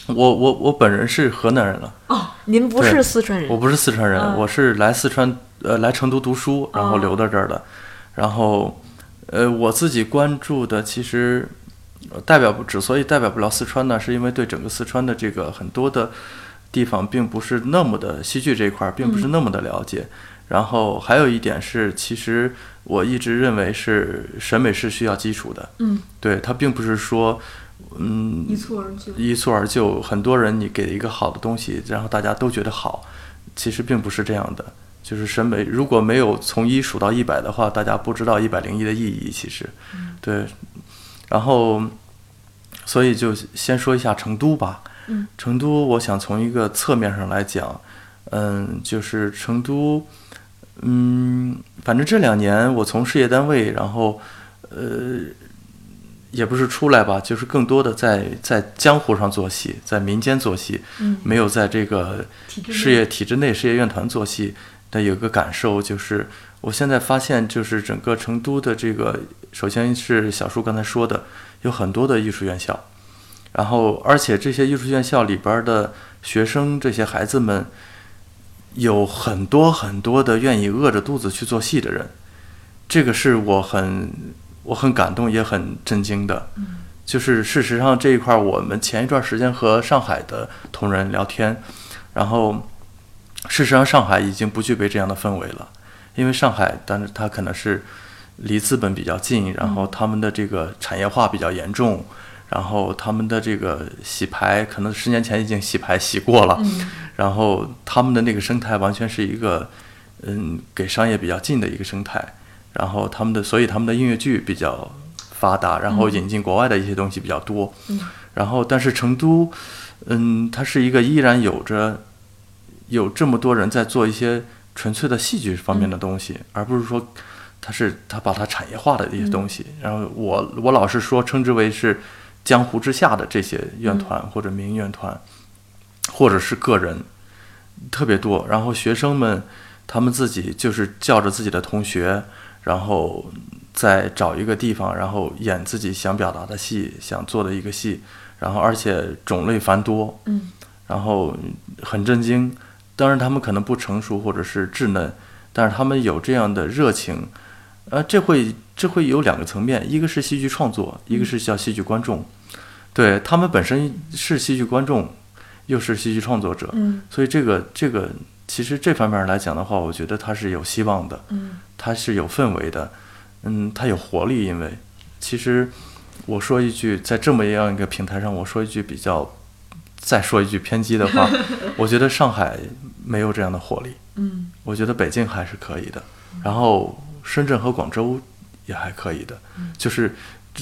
[0.08, 1.94] 我我我本人是河南人了。
[2.08, 3.50] 哦，您不是四川人？
[3.50, 7.64] 我不是四川人，我是来四川呃来成都读书，然后留到这儿的。
[8.16, 8.82] 然后
[9.28, 11.48] 呃我自己关注的其实。
[12.26, 16.12] 代表不，之所以代表不了四川呢，是因为对整个四川的这个很多的
[16.72, 20.08] 地方，并不是那么的戏剧这一块，并不是那么的了解。
[20.48, 25.70] 然后还有一点是，其实我一直认为是审美是需要基础的。
[25.80, 27.40] 嗯，对，它并不是说，
[27.98, 29.14] 嗯，一蹴而就。
[29.14, 33.06] 一蹴而就，很多人你给一个好的东西，然后大家都觉得好，
[33.56, 34.66] 其实并不是这样的。
[35.02, 39.32] 就是审美如果没有从一数到一百的话，大家不知道一百零一的意义。
[39.32, 39.70] 其实，
[40.20, 40.46] 对。
[41.32, 41.82] 然后，
[42.86, 44.84] 所以就先说一下成都吧。
[45.08, 47.82] 嗯，成都，我想从一个侧面上来讲，
[48.32, 50.06] 嗯，就是成都，
[50.82, 54.22] 嗯，反正这两年我从事业单位，然后，
[54.70, 55.20] 呃，
[56.32, 62.26] 也不是出来吧，就是更多的在在江湖上做戏，在民间做戏，嗯，没有在这个
[62.70, 64.54] 事业体制内、事业院团做戏。
[64.94, 66.28] 但有个感受就是，
[66.62, 69.20] 我现在发现，就是整个成都的这个。
[69.52, 71.26] 首先是小树刚才说的，
[71.64, 72.80] 有很多的艺术院校，
[73.52, 75.94] 然后而且这些艺术院校里边的
[76.24, 77.66] 学生，这些孩子们
[78.76, 82.10] 有很多很多的愿意饿着肚子去做戏的人，
[82.88, 84.10] 这个是我很
[84.64, 86.48] 我很感动也很震惊的。
[87.06, 91.62] 就是事实上这一块，我们前一段时间和上海的同仁聊天，
[92.14, 92.70] 然后
[93.50, 95.68] 事实上上海已经不具备这样的氛围了，
[96.16, 97.84] 因为上海，但是它可能是。
[98.38, 102.04] 离资本比较近，然后他们的这个产业化比较严重，
[102.50, 106.60] 然后他们的这个洗牌可能十年前已经洗牌洗过了，
[107.18, 109.70] 然后他们的那个生态完全是一个
[110.24, 112.34] 嗯给商业比较近的一个生态，
[112.74, 114.92] 然后他们的所以他们的音乐剧比较
[115.30, 117.72] 发达，然后引进国外的一些东西比较多，
[118.34, 119.52] 然后但是成都
[120.08, 122.02] 嗯它是一个依然有着
[122.88, 124.42] 有这么多人在做一些
[124.76, 127.08] 纯粹的戏剧方面的东西，而不是说。
[127.64, 132.02] 它是它把它产业化的一些东西，然后我我老是说称之为是
[132.44, 135.22] 江湖之下的这些院团或者民营院团，
[136.12, 137.04] 或者是个人
[137.92, 139.44] 特别多，然后学生们
[139.86, 142.24] 他们自己就是叫着自己的同学，
[142.64, 143.32] 然后
[143.76, 148.02] 再找一个地方，然后演自己想表达的戏，想做的一个戏，
[148.40, 150.52] 然后而且种类繁多，嗯，
[150.88, 151.38] 然后
[151.84, 152.52] 很震惊，
[153.02, 155.12] 当然他们可能不成熟或者是稚嫩，
[155.52, 157.28] 但是他们有这样的热情。
[157.90, 162.24] 呃，这会这会有两个层面，一个是戏剧创作，一个是叫戏剧观众。
[162.94, 165.16] 对他们本身是戏剧观众，
[165.66, 168.08] 又是戏剧创作者，嗯，所以这个这个
[168.48, 172.92] 其实这方面来讲的话，我觉得它是有希望的，嗯，它是有氛围的，
[173.42, 174.46] 嗯，它有活力。
[174.46, 174.78] 因为
[175.20, 175.68] 其实
[176.28, 179.34] 我说一句，在这么样一个平台上，我说一句比较
[179.98, 181.30] 再说一句偏激的话，
[181.78, 182.58] 我觉得上海
[183.12, 183.94] 没有这样的活力。
[184.16, 184.52] 嗯。
[184.64, 186.02] 我觉得北京还是可以的，
[186.44, 188.20] 然后深圳和广州
[188.66, 189.38] 也还可以的，
[189.78, 190.16] 就是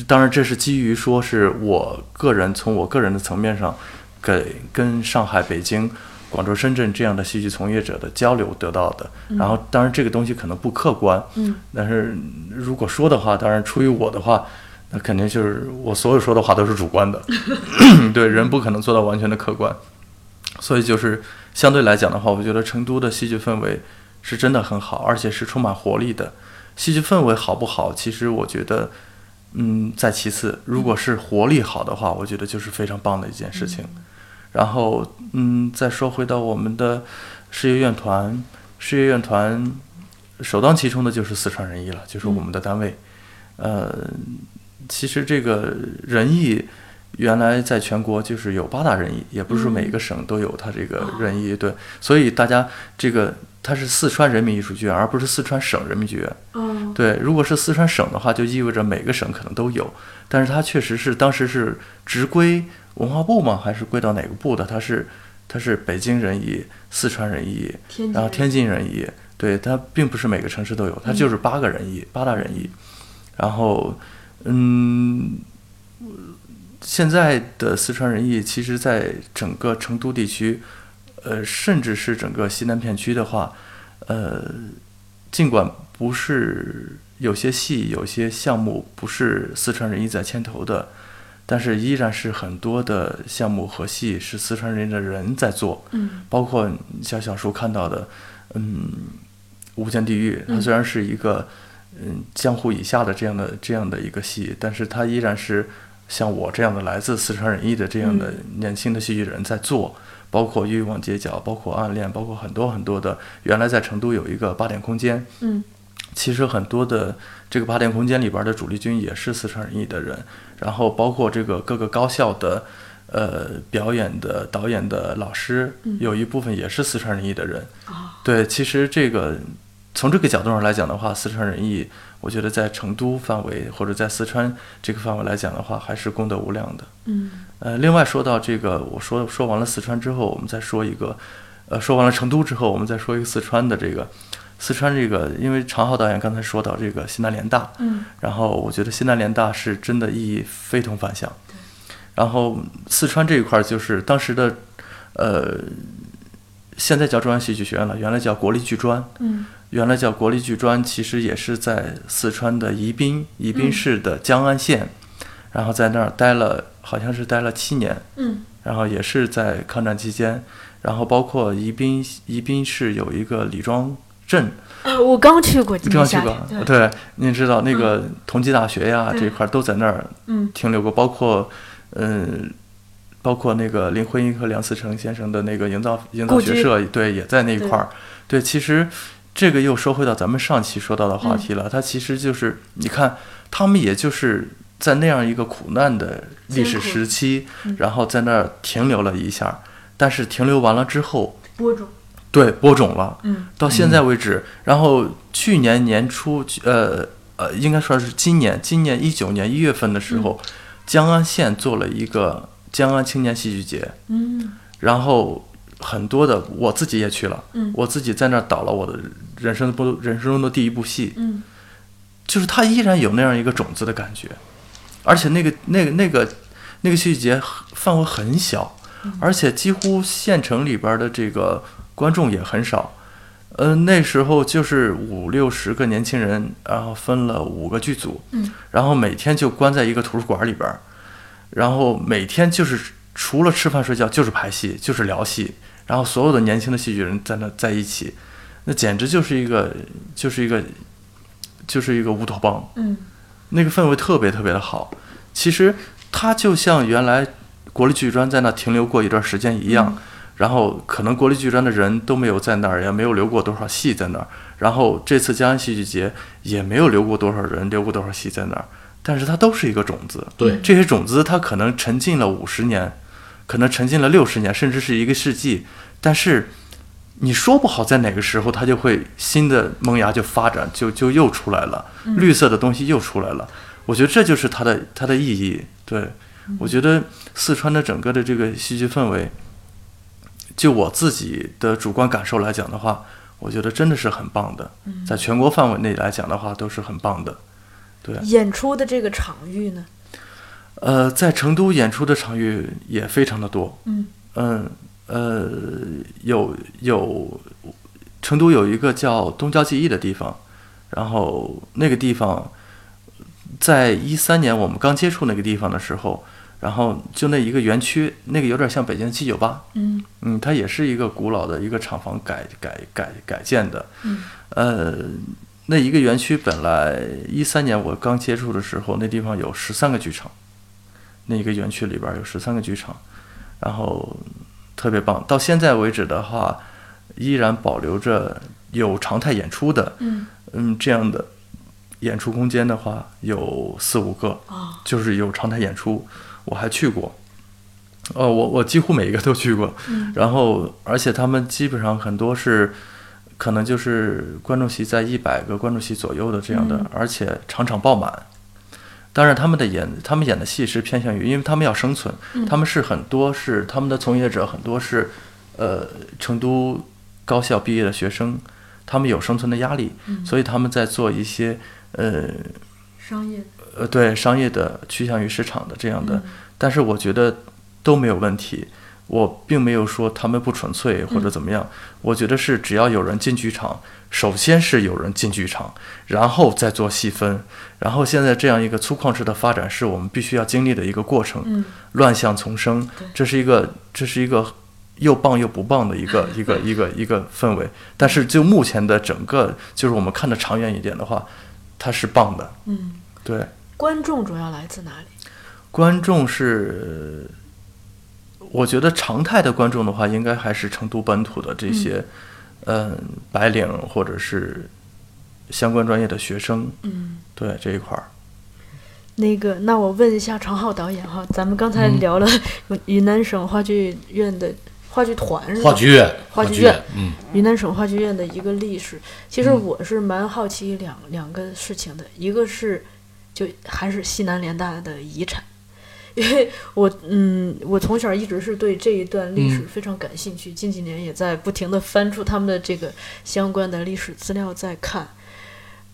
[0.07, 3.75] 当然这是基于说是我个人从我个人的层面上
[4.21, 5.89] 给跟上海、北京、
[6.29, 9.09] 广州、深圳这样的戏剧从业者的交流得到的。
[9.37, 11.55] 然后当然这个东西可能不客观，嗯。
[11.75, 12.17] 但是
[12.53, 14.45] 如果说的话，当然出于我的话。
[14.91, 17.21] 那肯定就是我所有说的话都是主观的，
[18.11, 19.71] 对人不可能做到完全的客观，
[20.59, 21.21] 所以就是
[21.53, 23.81] 相对来讲的话，我觉得成都的戏剧氛围
[24.21, 26.33] 是真的很好，而且是充满活力的。
[26.75, 28.89] 戏剧氛围好不好，其实我觉得，
[29.53, 33.83] 嗯，在其次，如果是活力好的话，我觉得就是非常棒的一件事情。
[34.53, 37.03] 然后，嗯，再说回到我们的
[37.51, 38.43] 事业院团，
[38.77, 39.71] 事业院团
[40.41, 42.97] 首当其冲的就是四川人艺了，就是我们的单位。
[43.57, 43.93] 呃，
[44.87, 46.63] 其实这个人艺
[47.19, 52.65] 原来在全国就是有八大人艺，也不是说每个省都有它这个人艺，对，所以大家
[52.97, 56.35] 这个它是四川人民艺术剧院，而不是四川省人民剧院。
[56.53, 59.93] 哦对，如果是四川省的话，就意味着每个省可能都有，
[60.29, 62.63] 但是它确实是当时是直归
[62.95, 63.59] 文化部吗？
[63.61, 64.65] 还是归到哪个部的？
[64.65, 65.05] 它是
[65.49, 69.05] 它是北京人艺、四川人艺，天然后天津人艺，
[69.37, 72.69] 对，它并不是每个城市都有，它就是八个人艺，八大人艺。
[73.35, 73.97] 然后，
[74.43, 75.37] 嗯，
[76.89, 80.59] 现在的四川人艺，其实在整个成都地区，
[81.21, 83.55] 呃，甚至是整个西南片区的话，
[84.07, 84.51] 呃，
[85.31, 90.89] 尽管不是有些戏、有些项目不是四川人艺在牵头的，
[91.45, 95.85] 但是依然是很多的项目和戏是四川人艺的人在做。
[95.91, 96.71] 嗯包括
[97.03, 98.09] 像小叔看到的，
[98.55, 98.89] 嗯，
[99.75, 101.47] 《无间地狱》，它虽然是一个
[102.01, 105.69] 嗯江湖以下的这样的这样的一个戏，但是它依然是
[106.09, 109.95] 像我这样的来自四川人艺的这样的年轻的戏剧人在做，
[110.29, 113.17] 包括《欲望街角》，包括《暗恋》，包括很多很多的。
[113.43, 115.63] 原来在成都有一个八点空间，嗯
[116.15, 117.15] 其实很多的
[117.49, 120.17] 这个八点空间里边的主力军也是四川人艺的人，
[120.57, 122.65] 然后包括这个各个高校的
[123.07, 127.63] 呃表演的导演的老师，有一部分也是四川人艺的人。
[128.23, 129.37] 对，其实这个
[129.93, 131.87] 从这个角度上来讲的话，四川人艺，
[132.21, 136.83] 我觉得在成都范围或者在四川这个范围来讲的话，还是功德无量的。
[137.05, 141.17] 嗯呃，另外说到这个，我说说完了四川之后，我们再说一个，
[141.67, 144.07] 呃，说完了成都之后，我们再说一个四川的这个，
[144.59, 151.31] 四川这个，因为常浩导演刚才说到这个西南联大，嗯然后我觉得西南联大是真的意义非同凡响。
[152.15, 154.55] 然后四川这一块儿就是当时的，
[155.13, 155.57] 呃，
[156.77, 159.01] 现在叫中央戏剧学院了，原来叫国立剧专。
[159.19, 164.89] 嗯原来叫国立剧专，其实也是在四川的宜宾，宜宾市的江安县，
[165.51, 168.41] 然后在那儿待了，好像是待了七年，嗯。
[168.61, 170.43] 然后也是在抗战期间，
[170.81, 173.95] 然后包括宜宾，宜宾市有一个李庄
[174.27, 174.51] 镇，
[174.83, 179.21] 呃，我刚去过，今这样年夏去过，对，对，您知道那个同济大学呀、对。
[179.21, 180.51] 这块儿都在那儿嗯。
[180.53, 181.49] 停留过，包括
[181.91, 182.51] 嗯，
[183.21, 187.87] 包括那个林徽因和梁思成先生的那个营造营造学社，对，也在那一块儿。
[188.27, 188.87] 对，其实
[189.33, 191.69] 这个又说回到咱们上期说到的话题了，嗯。
[191.69, 193.17] 它其实就是你看，
[193.49, 199.61] 他们也就是在那样一个苦难的历史时期嗯，然后在那儿停留了一下，
[199.95, 201.87] 但是停留完了之后，播种，
[202.31, 203.17] 对，播种了。
[203.23, 203.47] 嗯。
[203.57, 210.41] 到现在为止，然后去年年初，呃呃，应该说是今年，今年一九年一月份的时候，
[210.85, 214.53] 江安县做了一个江安青年戏剧节，嗯。
[214.79, 215.48] 然后
[215.79, 217.71] 很多的我自己也去了，嗯。
[217.75, 218.99] 我自己在那儿导了我的
[219.39, 221.41] 人生部人生中的第一部戏，嗯。
[222.27, 224.29] 就是它依然有那样一个种子的感觉，
[225.03, 226.31] 而且那个那个那个
[226.81, 227.41] 那个戏剧节
[227.73, 228.77] 范围很小，
[229.19, 231.63] 而且几乎县城里边的这个
[231.95, 232.93] 观众也很少。
[233.57, 238.51] 呃，那时候就是五六十个年轻人，然后分了五个剧组，嗯。
[238.69, 240.79] 然后每天就关在一个图书馆里边儿，
[241.49, 242.79] 然后每天就是
[243.15, 245.55] 除了吃饭睡觉就是排戏，就是聊戏，
[245.89, 248.13] 然后所有的年轻的戏剧人在那在一起，
[248.65, 249.75] 那简直就是一个
[250.13, 250.61] 就是一个
[251.65, 252.95] 就是一个乌托邦，嗯
[253.49, 254.91] 那个氛围特别特别的好。
[255.33, 255.73] 其实
[256.11, 257.25] 它就像原来
[257.73, 259.97] 国立剧专在那停留过一段时间一样，
[260.35, 264.27] 然后可能国立剧专的人都没有在那儿，也没有留过多少戏在那儿。
[264.59, 266.13] 然后这次江安戏剧节
[266.43, 268.65] 也没有留过多少人，留过多少戏在那儿。
[269.01, 272.91] 但是它都是一个种子，对这些种子它可能沉浸了五十年，
[273.49, 275.65] 可能沉浸了六十年，甚至是一个世纪。
[275.99, 276.51] 但是
[277.21, 281.83] 你说不好在哪个时候，它就会新的萌芽就发展，就就又出来了，
[282.15, 283.49] 绿色的东西又出来了。
[283.87, 285.65] 我觉得这就是它的它的意义。
[285.83, 286.11] 对
[286.59, 289.31] 我觉得四川的整个的这个戏剧氛围，
[290.55, 293.03] 就我自己的主观感受来讲的话，
[293.39, 294.69] 我觉得真的是很棒的，
[295.07, 297.35] 在全国范围内来讲的话都是很棒的。
[298.03, 299.83] 对，演出的这个场域呢？
[300.81, 303.79] 呃，在成都演出的场域也非常的多。
[303.85, 304.05] 嗯。
[304.35, 304.69] 嗯
[305.07, 305.49] 呃，
[306.21, 307.41] 有有，
[308.21, 310.37] 成都有一个叫东郊记忆的地方，
[310.91, 312.51] 然后那个地方，
[313.59, 316.23] 在一三年我们刚接触那个地方的时候，
[316.59, 320.03] 然后就那一个园区，那个有点像北京七九八，嗯。
[320.21, 324.95] 嗯，它也是一个古老的一个厂房改改改改建的，嗯呃，
[325.65, 330.29] 那一个园区本来一三年我刚接触的时候，那地方有十三个剧场，
[331.29, 332.95] 那个园区里边有十三个剧场，
[333.59, 334.17] 然后
[334.75, 335.23] 特别棒。
[335.27, 336.57] 到现在为止的话，
[337.15, 341.23] 依然保留着有常态演出的，嗯嗯，这样的
[341.99, 346.07] 演出空间的话有四五个，啊就是有常态演出，
[346.45, 347.15] 我还去过。
[348.15, 352.73] 哦，我我几乎每一个都去过，嗯然后而且他们基本上很多是，
[353.37, 358.11] 可能就是观众席在一百个观众席左右的这样的，嗯而且场场爆满。
[359.11, 365.09] 当然，他们的演他们演的戏是偏向于，因为他们要生存，嗯他们是很多是他们的从业者很多是，
[365.57, 365.87] 呃，
[366.19, 366.87] 成都
[367.25, 368.39] 高校毕业的学生，
[368.85, 371.59] 他们有生存的压力，嗯所以他们在做一些
[371.93, 372.29] 呃
[372.99, 373.39] 商业
[373.75, 376.23] 呃，对商业的趋向于市场的这样的，嗯
[376.57, 377.37] 但是我觉得
[377.81, 378.67] 都没有问题。
[379.09, 381.67] 我并没有说他们不纯粹或者怎么样，
[382.01, 385.73] 我觉得是只要有人进剧场，首先是有人进剧场，
[386.07, 387.43] 然后再做细分，
[387.79, 394.45] 然后现在这样一个粗犷式的发展是我们必须要经历的一个过程，嗯乱象丛生，这是一个这是一个
[394.97, 397.67] 又棒又不棒的一个 一个一个一个氛围。
[397.97, 401.25] 但是就目前的整个，就是我们看的长远一点的话，
[401.79, 402.53] 它是棒的。
[402.65, 402.93] 嗯，
[403.23, 403.43] 对，
[403.75, 405.07] 观众主要来自哪里？
[405.71, 407.29] 观众是，
[408.51, 412.03] 我觉得常态的观众的话，应该还是成都本土的这些，
[412.65, 412.97] 嗯、
[413.31, 414.69] 白领或者是
[415.49, 417.17] 相关专业的学生，嗯。
[417.35, 418.03] 对这一块儿。
[419.15, 422.27] 那个，那我问一下常浩导演哈，咱们刚才聊了
[422.85, 424.53] 云南省话剧院的
[424.89, 425.71] 话剧团是吧？
[425.71, 428.99] 话剧院，话剧院，嗯，云南省话剧院的一个历史。
[429.29, 432.83] 其实我是蛮好奇两两个事情的，一个是
[433.33, 435.41] 就还是西南联大的遗产，
[436.19, 442.91] 因 为我嗯，我从小一直是对这一段历史嗯非常感兴趣，近几年也在不停的翻出他们的这个
[443.23, 445.07] 相关的历史资料在看。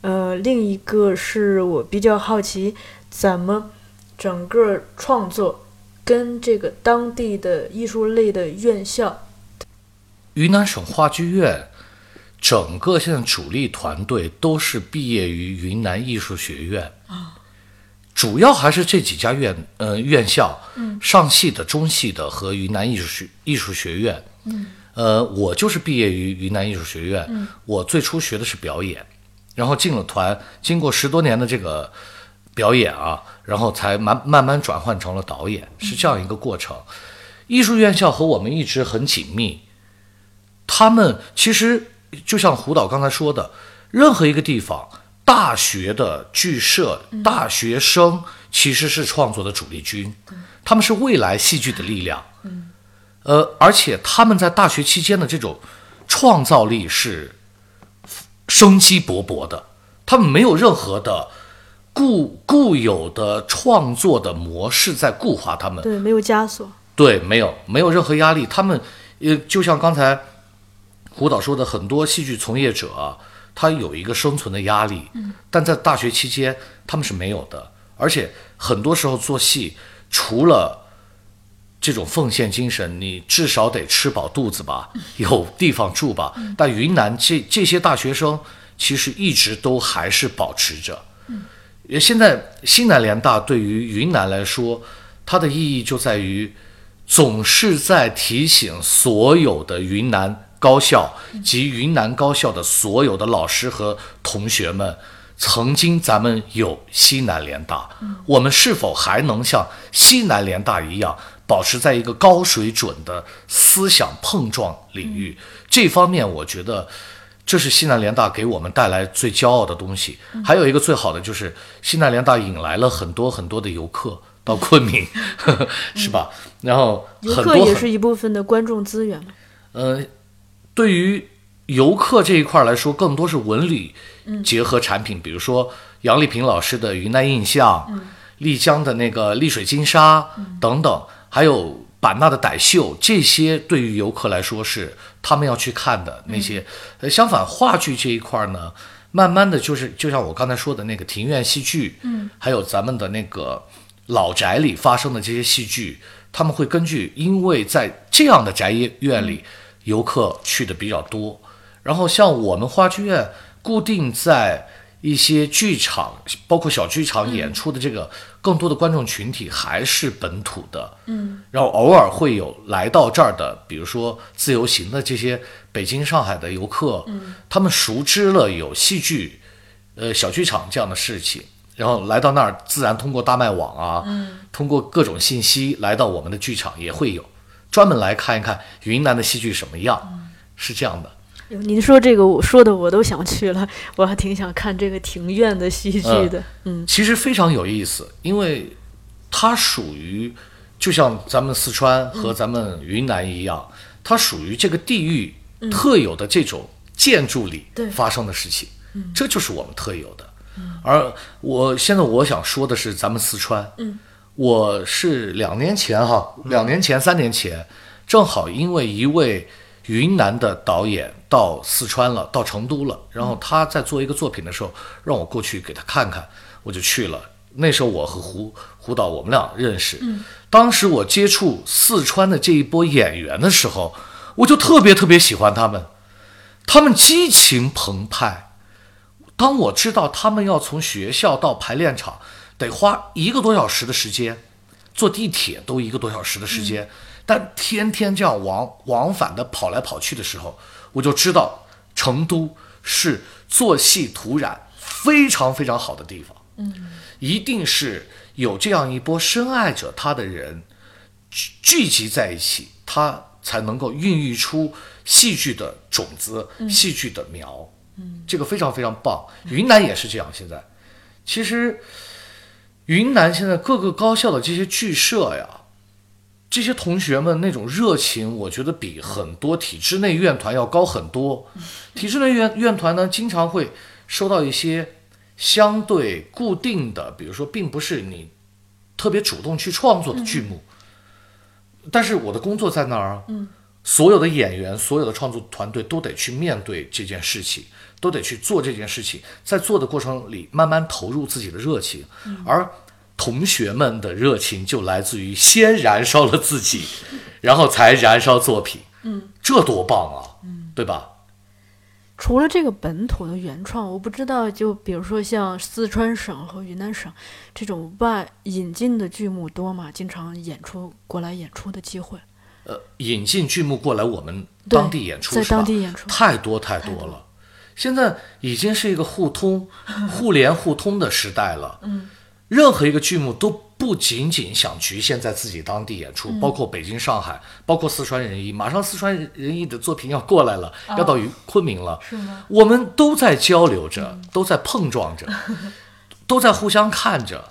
[0.02, 2.76] 呃，另一个是我比较好奇，
[3.10, 3.72] 怎么
[4.18, 5.66] 整个创作
[6.04, 9.28] 跟这个当地的艺术类的院校，
[10.34, 11.70] 云南省话剧院
[12.40, 16.92] 整个现在主力团队都是毕业于云南艺术学院
[18.16, 20.98] 主要还是这几家院呃院校，嗯。
[21.02, 24.24] 上戏的、中戏的和云南艺术学艺术学院。
[24.46, 24.68] 嗯。
[24.94, 27.46] 呃，我就是毕业于云南艺术学院，嗯。
[27.66, 29.06] 我最初学的是表演，
[29.54, 31.92] 然后进了团，经过十多年的这个
[32.56, 36.78] 表演啊，然后才慢慢慢转换成了导演，是这样一个过程。
[37.48, 39.60] 艺术院校和我们一直很紧密，
[40.66, 41.92] 他们其实
[42.26, 43.52] 就像胡导刚才说的，
[43.92, 44.88] 任何一个地方，
[45.26, 50.16] 大学的剧社、大学生其实是创作的主力军，
[50.64, 52.24] 他们是未来戏剧的力量。
[53.24, 55.60] 呃，而且他们在大学期间的这种
[56.08, 57.36] 创造力是
[58.48, 59.66] 生机勃勃的，
[60.06, 61.28] 他们没有任何的
[61.92, 65.84] 固固有的创作的模式在固化他们。
[65.84, 66.72] 对，没有枷锁。
[66.96, 68.46] 对，没有没有任何压力。
[68.46, 68.80] 他们，
[69.20, 70.22] 呃，就像刚才
[71.10, 73.18] 胡导说的，很多戏剧从业者啊，
[73.56, 75.02] 他有一个生存的压力，
[75.50, 77.72] 但在大学期间他们是没有的。
[77.98, 79.78] 而且很多时候做戏，
[80.12, 80.86] 除了
[81.80, 86.34] 这种奉献精神，你至少得吃饱肚子吧， 有地方住吧。
[86.58, 88.38] 但云南这这些大学生
[88.78, 91.02] 其实一直都还是保持着。
[91.88, 94.82] 呃现在西南联大对于云南来说，
[95.26, 96.54] 它的意义就在于，
[97.06, 101.14] 总是在提醒所有的云南高校
[101.44, 104.98] 及云南高校的所有的老师和同学们，
[105.38, 107.88] 曾经咱们有西南联大，
[108.26, 115.38] 我们是否还能像西南联大一样，保持在一个高水准的思想碰撞领域？
[115.70, 116.88] 这方面，我觉得。
[117.48, 120.18] 这是西南联大给我们带来最骄傲的东西。
[120.44, 125.06] 还有一个最好的就是西南联大引来了很多很多的游客 到昆明，
[125.94, 126.32] 是吧？
[126.62, 129.28] 然后游客也是一部分的观众资源嘛。
[129.74, 130.02] 呃，
[130.76, 131.28] 对于
[131.66, 133.92] 游客这一块来说，更多是文旅
[134.44, 137.88] 结合产品，比如说杨丽萍老师的《云南印象》，
[138.38, 140.28] 丽江的那个丽水金沙
[140.60, 146.64] 等等，还有版纳的傣秀，这些对于游客来说是他们要去看的那些。
[147.00, 148.72] 呃，相反，话剧这一块呢，
[149.12, 153.64] 慢慢的就是就像我刚才说的那个庭院戏剧，嗯，还有咱们的那个
[154.08, 155.98] 老宅里发生的这些戏剧，
[156.32, 159.44] 他们会根据，因为在这样的宅院里，
[159.86, 161.42] 游客去的比较多，
[161.82, 163.32] 然后像我们话剧院
[163.64, 164.68] 固定在。
[165.02, 166.16] 一些剧场，
[166.48, 168.10] 包括小剧场演出的这个
[168.42, 175.40] 更多的观众群体还是本土的，嗯，然后偶尔会有来到这儿的，比如说自由行的这些
[175.72, 179.40] 北京、上海的游客，嗯，他们熟知了有戏剧，
[179.94, 181.44] 呃，小剧场这样的事情，
[181.76, 187.24] 然后来到那儿，自然通过大麦网啊，嗯，通过各种信息来到我们的剧场，也会有
[187.76, 190.02] 专门来看一看云南的戏剧什么样，
[190.56, 191.12] 是这样的。
[191.50, 193.68] 您说这个，我说的我都想去了，
[193.98, 196.42] 我还挺想看这个庭院的戏剧的。
[196.64, 198.74] 嗯，其实非常有意思，因为
[199.30, 200.34] 它属于
[200.80, 203.70] 就像咱们四川和咱们云南一样，
[204.06, 205.36] 它属于这个地域
[205.70, 210.26] 特有的这种建筑里发生的事情，嗯这就是我们特有的。
[210.82, 211.12] 而
[211.42, 214.00] 我现在我想说的是，咱们四川，嗯，
[214.36, 217.66] 我是两年前哈，两年前三年前，
[218.06, 219.48] 正好因为一位。
[219.88, 224.74] 云南的导演到四川了，到成都了，然后他在做一个作品的时候，
[225.04, 226.28] 让我过去给他看看，
[226.64, 227.22] 我就去了。
[227.58, 230.02] 那时候我和胡胡导我们俩认识，
[230.50, 233.94] 当时我接触四川的这一波演员的时候，
[234.38, 235.86] 我就特别特别喜欢他们，
[236.66, 238.54] 他们激情澎湃。
[239.36, 242.18] 当我知道他们要从学校到排练场
[242.58, 244.38] 得花一个多小时的时间，
[244.94, 246.90] 坐地铁都一个多小时的时间。
[247.26, 250.60] 但天天这样往往返的跑来跑去的时候，
[250.92, 256.38] 我就知道成都是做戏土壤非常非常好的地方。
[256.58, 260.64] 嗯，一定是有这样一波深爱着他的人
[261.32, 267.70] 聚聚集在一起，他才能够孕育出戏剧的种子、戏剧的苗。
[267.98, 269.26] 嗯，这个非常非常棒。
[269.50, 270.30] 云南也是这样。
[270.32, 270.64] 现在，
[271.26, 271.82] 其实
[272.86, 275.50] 云南现在各个高校的这些剧社呀。
[276.48, 281.52] 这些同学们那种热情，我觉得比很多体制内院团要高很多。
[281.96, 283.72] 体制内院院团呢，经常会
[284.08, 284.94] 收到一些
[285.36, 288.30] 相对固定的，比如说并不是你
[288.96, 290.64] 特别主动去创作的剧目。
[291.92, 293.24] 但是我的工作在那儿啊，
[293.84, 297.66] 所有的演员、所有的创作团队都得去面对这件事情，
[298.00, 302.06] 都得去做这件事情，在做的过程里慢慢投入自己的热情，
[302.46, 302.70] 而。
[303.18, 306.84] 同学们的热情就来自于先燃烧了自己，
[307.40, 308.82] 然后才燃烧作品。
[309.04, 310.44] 嗯，这多棒啊！
[310.44, 311.12] 嗯，对吧？
[312.18, 317.10] 除了这个本土的原创，我不知道，就比如说像四川省和云南省
[317.54, 319.90] 这种外引进的剧目多吗？
[319.90, 322.20] 经常演出过来演出的机会？
[322.66, 327.25] 呃，引进剧目过来我们当地演出，在当地演出太多太多了。
[327.76, 329.68] 现在已经是一个互通、
[330.12, 331.80] 互联互通的时代了。
[331.84, 332.10] 嗯。
[332.48, 338.52] 任何一个剧目都不仅仅想局限在自己当地演出，包括北京、上海，包括四川人艺。
[338.52, 341.18] 马上四川人艺的作品要过来了，要到
[341.48, 342.00] 昆明了。
[342.08, 342.46] 是吗？
[342.48, 345.28] 我们都在交流着，都在碰撞着，
[346.28, 347.44] 都在互相看着，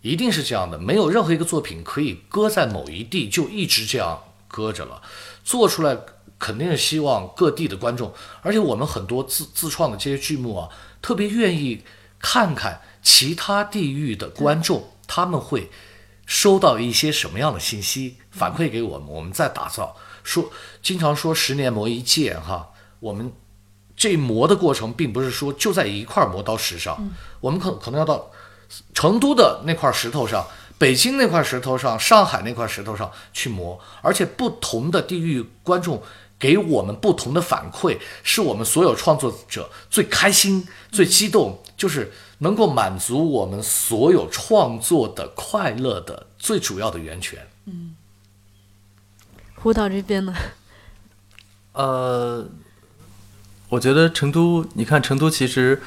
[0.00, 0.78] 一定是这样的。
[0.78, 5.02] 没有任何一个作品可以搁在某一地就一直这样搁着了，
[5.42, 5.98] 做出来
[6.40, 8.12] 肯定是希望各地的观众，
[8.42, 10.68] 而且我们很多自自创的这些剧目啊，
[11.00, 11.84] 特别愿意
[12.18, 12.80] 看看。
[13.02, 15.70] 其他地域的观众他们会
[16.26, 19.08] 收到一些什么样的信息反馈给我们？
[19.08, 19.96] 我们再打造。
[20.22, 20.50] 说
[20.82, 22.68] 经常说十年磨一剑哈，
[22.98, 23.32] 我们
[23.96, 27.08] 这磨的过程并不是说就在一块磨刀石上，
[27.40, 28.30] 我们可可能要到
[28.92, 36.02] 成都的那块石头上、北京那块石头上、上海那块石头上去磨，而且不同的地域观众
[36.40, 42.10] 给我们不同的反馈，是我们所有创作者最开心、最激动，就是。
[42.42, 47.46] 能够满足我们所有创作的快乐的最主要的源泉。
[47.66, 47.94] 嗯，
[49.56, 50.34] 胡导这边呢？
[51.74, 52.48] 呃，
[53.68, 55.82] 我觉得成都，你看成都其实，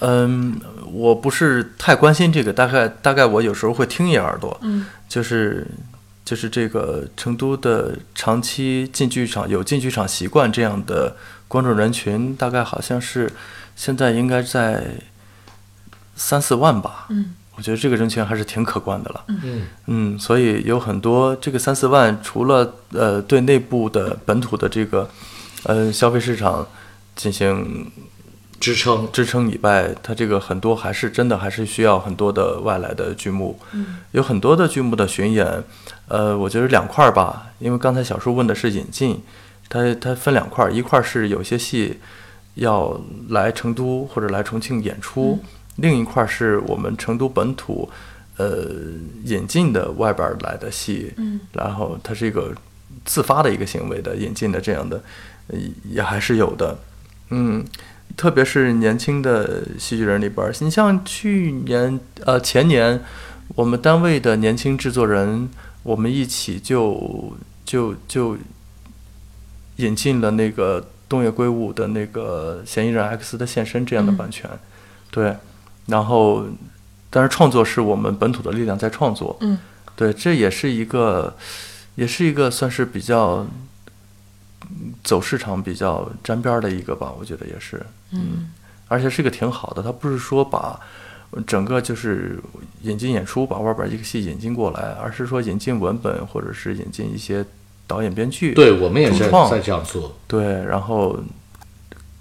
[0.00, 0.60] 嗯，
[0.90, 4.58] 我不是太关心这个，大概大概我有时候会听一耳朵。
[4.62, 5.64] 嗯，就是
[6.26, 11.16] 就是这个成都的长期进剧场有进剧场习惯这样的
[11.48, 13.32] 观众人群，大概好像是
[13.74, 14.84] 现在应该在。
[16.18, 25.10] 三四万吧，嗯，我觉得这个人群还是挺可观的了，嗯嗯，所以有很多这个三四万，除了呃对内部的本土的这个
[25.64, 26.66] 呃消费市场
[27.14, 27.92] 进行
[28.58, 29.06] 支撑。
[29.12, 35.62] 支撑以外，它这个很多还是真的还是需要很多的外来的剧目，嗯，有很多的剧目的巡演，
[36.08, 39.20] 呃，我觉得两块儿吧，因为刚才小叔问的是引进，
[39.68, 41.98] 它它分两块儿，一块儿是有些戏
[42.54, 43.00] 要
[43.30, 45.38] 来成都或者来重庆演出，
[45.76, 47.88] 另一块儿是我们成都本土
[48.36, 48.66] 呃
[49.24, 52.52] 引进的外边儿来的戏，嗯，然后它是一个
[53.04, 55.02] 自发的一个行为的引进的这样的，
[55.48, 56.78] 呃也还是有的，
[57.30, 57.64] 嗯。
[58.16, 63.02] 特别是年轻的戏剧人里边儿，你像去年呃前年，
[63.48, 65.46] 我们单位的年轻制作人，
[65.86, 67.32] 我们一起就
[67.64, 68.36] 就就
[69.76, 74.50] 引进了那个东野圭吾的那个《嫌疑人 X 的现身》这样的版权，
[75.10, 75.36] 对，
[75.86, 76.44] 然后
[77.08, 79.56] 但是创作是我们本土的力量在创作，嗯，
[79.94, 81.36] 对，这也是一个
[81.94, 83.46] 也是一个算是比较。
[85.04, 88.50] 走市场比较沾边儿的一个吧，我觉得也是，嗯，
[88.88, 89.80] 而且是个挺好的。
[89.80, 90.80] 他不是说把
[91.44, 92.38] 整个就是
[92.82, 97.44] 引进演出，把外边一个戏引进过来，而是说引进文本，或者是引进一些
[97.86, 98.54] 导演编剧。
[98.54, 100.16] 对我们也是在这样做。
[100.26, 101.18] 对，然后